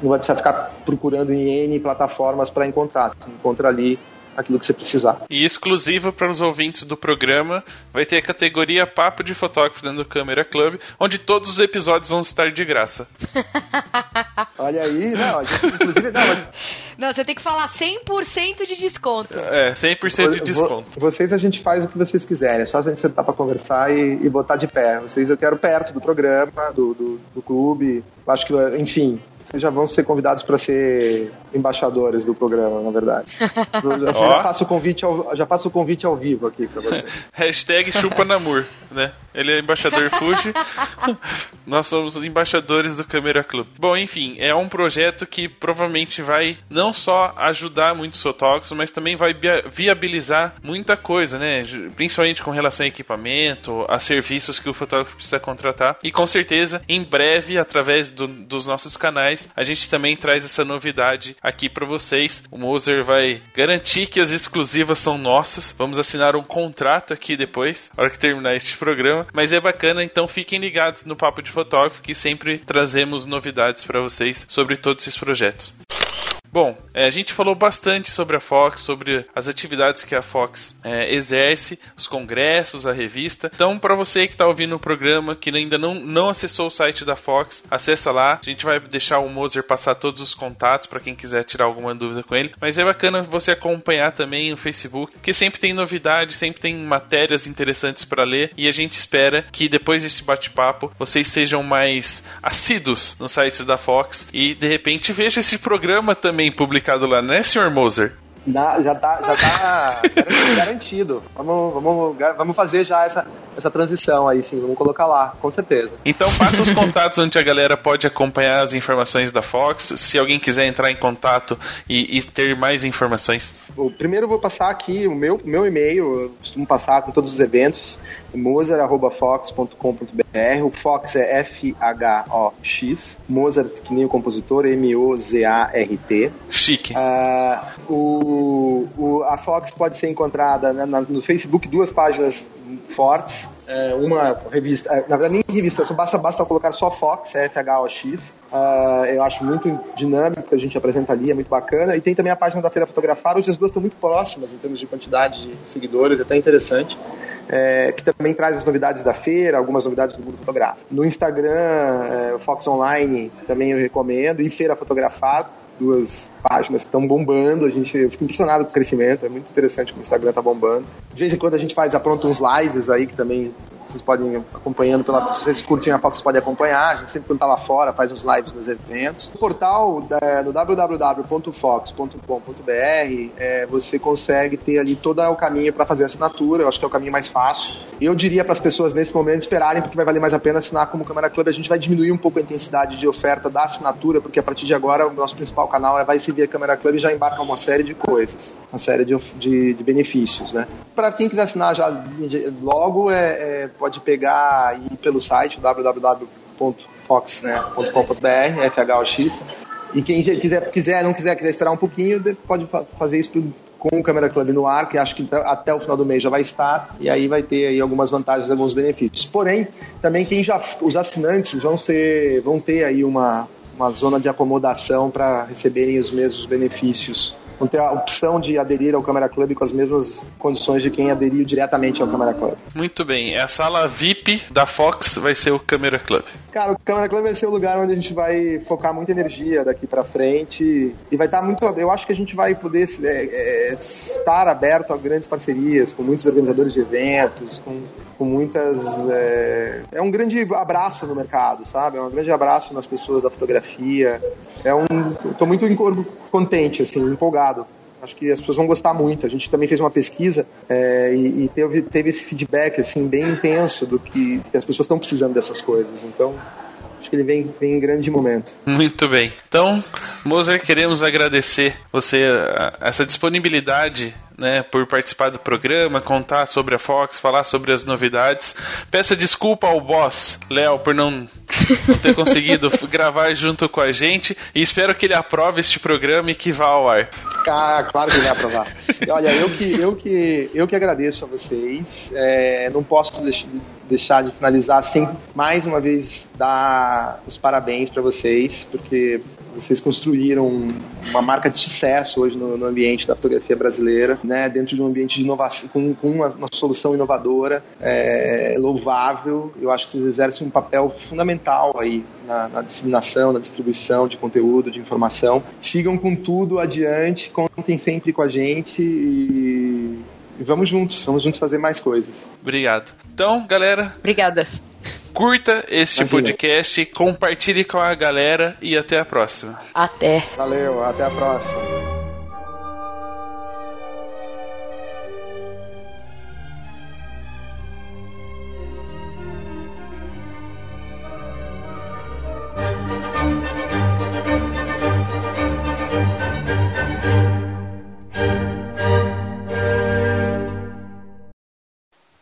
[0.02, 3.10] não vai precisar ficar procurando em N plataformas para encontrar.
[3.10, 4.00] Você encontra ali
[4.36, 5.22] aquilo que você precisar.
[5.30, 7.64] E exclusivo para os ouvintes do programa,
[7.94, 12.10] vai ter a categoria Papo de Fotógrafo dentro do Câmera Club, onde todos os episódios
[12.10, 13.08] vão estar de graça.
[14.58, 16.46] Olha aí, não, gente, inclusive, não, mas...
[16.98, 19.38] não, você tem que falar 100% de desconto.
[19.38, 21.00] É, 100% de desconto.
[21.00, 23.92] Vocês a gente faz o que vocês quiserem, é só a gente sentar para conversar
[23.92, 25.00] e, e, botar de pé.
[25.00, 29.70] Vocês eu quero perto do programa, do, do, do clube, acho que, enfim, vocês já
[29.70, 33.28] vão ser convidados para ser embaixadores do programa, na verdade.
[33.84, 37.06] Eu já, faço o convite ao, já faço o convite ao vivo aqui para vocês.
[37.34, 39.12] Hashtag chupa namur, né?
[39.34, 40.54] Ele é embaixador Fuji.
[41.66, 43.66] Nós somos embaixadores do Câmera Club.
[43.80, 49.16] Bom, enfim, é um projeto que provavelmente vai não só ajudar muitos fotógrafos, mas também
[49.16, 49.34] vai
[49.72, 51.64] viabilizar muita coisa, né?
[51.96, 55.98] Principalmente com relação a equipamento, a serviços que o fotógrafo precisa contratar.
[56.04, 60.66] E com certeza, em breve, através do, dos nossos canais, a gente também traz essa
[60.66, 62.44] novidade aqui para vocês.
[62.52, 65.74] O Moser vai garantir que as exclusivas são nossas.
[65.78, 69.28] Vamos assinar um contrato aqui depois, na hora que terminar este programa.
[69.34, 74.02] Mas é bacana, então fiquem ligados no Papo de Fotógrafo que sempre trazemos novidades para
[74.02, 75.74] vocês sobre todos esses projetos.
[76.52, 80.76] Bom, é, a gente falou bastante sobre a Fox, sobre as atividades que a Fox
[80.84, 83.50] é, exerce, os congressos, a revista.
[83.54, 87.06] Então, para você que está ouvindo o programa, que ainda não, não acessou o site
[87.06, 88.40] da Fox, acessa lá.
[88.42, 91.96] A gente vai deixar o Moser passar todos os contatos para quem quiser tirar alguma
[91.96, 92.52] dúvida com ele.
[92.60, 97.48] Mas é bacana você acompanhar também no Facebook, que sempre tem novidades, sempre tem matérias
[97.48, 98.52] interessantes para ler.
[98.58, 103.78] E a gente espera que depois desse bate-papo vocês sejam mais assíduos nos sites da
[103.78, 107.70] Fox e de repente veja esse programa também publicado lá, né, Sr.
[107.70, 108.14] Moser?
[108.46, 110.02] Na, já tá, já tá
[110.58, 111.24] garantido.
[111.36, 114.60] Vamos, vamos, vamos fazer já essa, essa transição aí, sim.
[114.60, 115.94] Vamos colocar lá, com certeza.
[116.04, 119.94] Então passa os contatos onde a galera pode acompanhar as informações da Fox.
[119.98, 121.58] Se alguém quiser entrar em contato
[121.88, 123.54] e, e ter mais informações.
[123.78, 126.22] O primeiro eu vou passar aqui o meu, meu e-mail.
[126.22, 128.00] Eu costumo passar com todos os eventos.
[128.34, 130.64] Mozart.fox.com.br.
[130.64, 133.20] O Fox é F-H-O-X.
[133.28, 136.32] Mozart, que nem o compositor, M-O-Z-A-R-T.
[136.50, 136.94] Chique.
[136.94, 142.50] Uh, o, o, a Fox pode ser encontrada na, no Facebook, duas páginas
[142.88, 143.50] fortes.
[143.68, 148.34] É, uma revista, é, na verdade nem revista, só basta, basta colocar só Fox, F-H-O-X.
[148.52, 151.96] Uh, eu acho muito dinâmico que a gente apresenta ali, é muito bacana.
[151.96, 154.58] E tem também a página da Feira Fotografar, hoje as duas estão muito próximas em
[154.58, 156.98] termos de quantidade de seguidores, é até interessante
[157.52, 160.86] é, que também traz as novidades da feira, algumas novidades do mundo fotográfico.
[160.90, 165.50] No Instagram, é, Fox Online também eu recomendo, e Feira Fotografar,
[165.82, 167.66] duas páginas que estão bombando.
[167.66, 170.42] A gente, eu fico impressionado com o crescimento, é muito interessante como o Instagram está
[170.42, 170.86] bombando.
[171.14, 173.52] De vez em quando a gente faz, apronta uns lives aí que também
[173.92, 175.34] vocês podem acompanhando pela.
[175.34, 176.90] Se vocês curtem a foto, vocês podem acompanhar.
[176.90, 179.30] A gente sempre quando tá lá fora faz uns lives nos eventos.
[179.32, 182.22] No portal é, no www.fox.com.br
[183.38, 186.64] é, você consegue ter ali todo o caminho para fazer a assinatura.
[186.64, 187.82] Eu acho que é o caminho mais fácil.
[188.00, 190.88] Eu diria para as pessoas nesse momento esperarem, porque vai valer mais a pena assinar
[190.88, 191.48] como Câmara Club.
[191.48, 194.66] A gente vai diminuir um pouco a intensidade de oferta da assinatura, porque a partir
[194.66, 197.42] de agora o nosso principal canal é vai se via Câmara Club e já embarca
[197.42, 200.68] uma série de coisas, uma série de, de, de benefícios, né?
[200.96, 202.04] Para quem quiser assinar já
[202.62, 206.70] logo, é, é pode pegar e ir pelo site www.fox.com.br,
[208.72, 209.44] FHOX.
[209.96, 213.32] E quem quiser, quiser, não quiser, quiser esperar um pouquinho, pode fazer isso
[213.80, 216.30] com o Câmera Club no ar, que acho que até o final do mês já
[216.30, 219.26] vai estar, e aí vai ter aí algumas vantagens e alguns benefícios.
[219.26, 219.68] Porém,
[220.00, 225.10] também quem já os assinantes vão ser vão ter aí uma uma zona de acomodação
[225.10, 229.64] para receberem os mesmos benefícios vão ter a opção de aderir ao Câmara Club com
[229.64, 232.56] as mesmas condições de quem aderiu diretamente ao Câmara Club.
[232.74, 233.38] Muito bem.
[233.38, 236.24] A sala VIP da Fox vai ser o Câmara Club.
[236.52, 239.64] Cara, o Câmara Club vai ser o lugar onde a gente vai focar muita energia
[239.64, 241.64] daqui para frente e vai estar muito.
[241.78, 246.02] Eu acho que a gente vai poder é, é, estar aberto a grandes parcerias com
[246.02, 247.84] muitos organizadores de eventos, com
[248.22, 249.10] com muitas.
[249.10, 251.98] É, é, um grande abraço no mercado, sabe?
[251.98, 254.22] É um grande abraço nas pessoas da fotografia.
[254.64, 254.86] É um.
[255.32, 255.66] Estou muito
[256.30, 257.51] contente, assim, empolgado.
[258.02, 259.26] Acho que as pessoas vão gostar muito.
[259.26, 263.30] A gente também fez uma pesquisa é, e, e, teve, teve esse feedback assim bem
[263.30, 266.04] intenso do que, que as pessoas estão precisando dessas coisas.
[266.04, 266.34] Então,
[267.00, 268.56] acho que ele vem, vem em grande momento.
[268.66, 269.32] Muito bem.
[269.48, 269.84] Então,
[270.26, 272.18] Moser, queremos agradecer você
[272.80, 278.56] essa disponibilidade né, por participar do programa, contar sobre a Fox, falar sobre as novidades.
[278.90, 281.30] Peça desculpa ao boss, Léo, por não,
[281.88, 286.32] não ter conseguido gravar junto com a gente e espero que ele aprove este programa
[286.32, 287.10] e que vá ao ar.
[287.48, 288.68] Ah, claro que ele vai aprovar.
[289.10, 292.12] Olha, eu que, eu que, eu que agradeço a vocês.
[292.16, 293.22] É, não posso
[293.88, 299.22] deixar de finalizar sem mais uma vez dar os parabéns para vocês, porque
[299.56, 300.68] vocês construíram
[301.10, 304.50] uma marca de sucesso hoje no, no, ambiente da fotografia brasileira, né?
[304.50, 309.54] Dentro de um ambiente de inovação, com, com uma, uma, solução inovadora, é, louvável.
[309.62, 314.18] Eu acho que vocês exercem um papel fundamental aí na, na, disseminação, na distribuição de
[314.18, 315.44] conteúdo, de informação.
[315.60, 320.00] Sigam com tudo adiante, contem sempre com a gente e,
[320.40, 322.30] e vamos juntos, vamos juntos fazer mais coisas.
[322.42, 322.92] Obrigado.
[323.14, 323.96] Então, galera.
[324.00, 324.48] Obrigada.
[325.14, 326.22] Curta este Imagina.
[326.22, 329.60] podcast, compartilhe com a galera e até a próxima.
[329.74, 330.24] Até.
[330.36, 332.01] Valeu, até a próxima.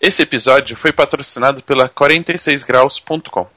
[0.09, 3.47] Esse episódio foi patrocinado pela 46graus.com.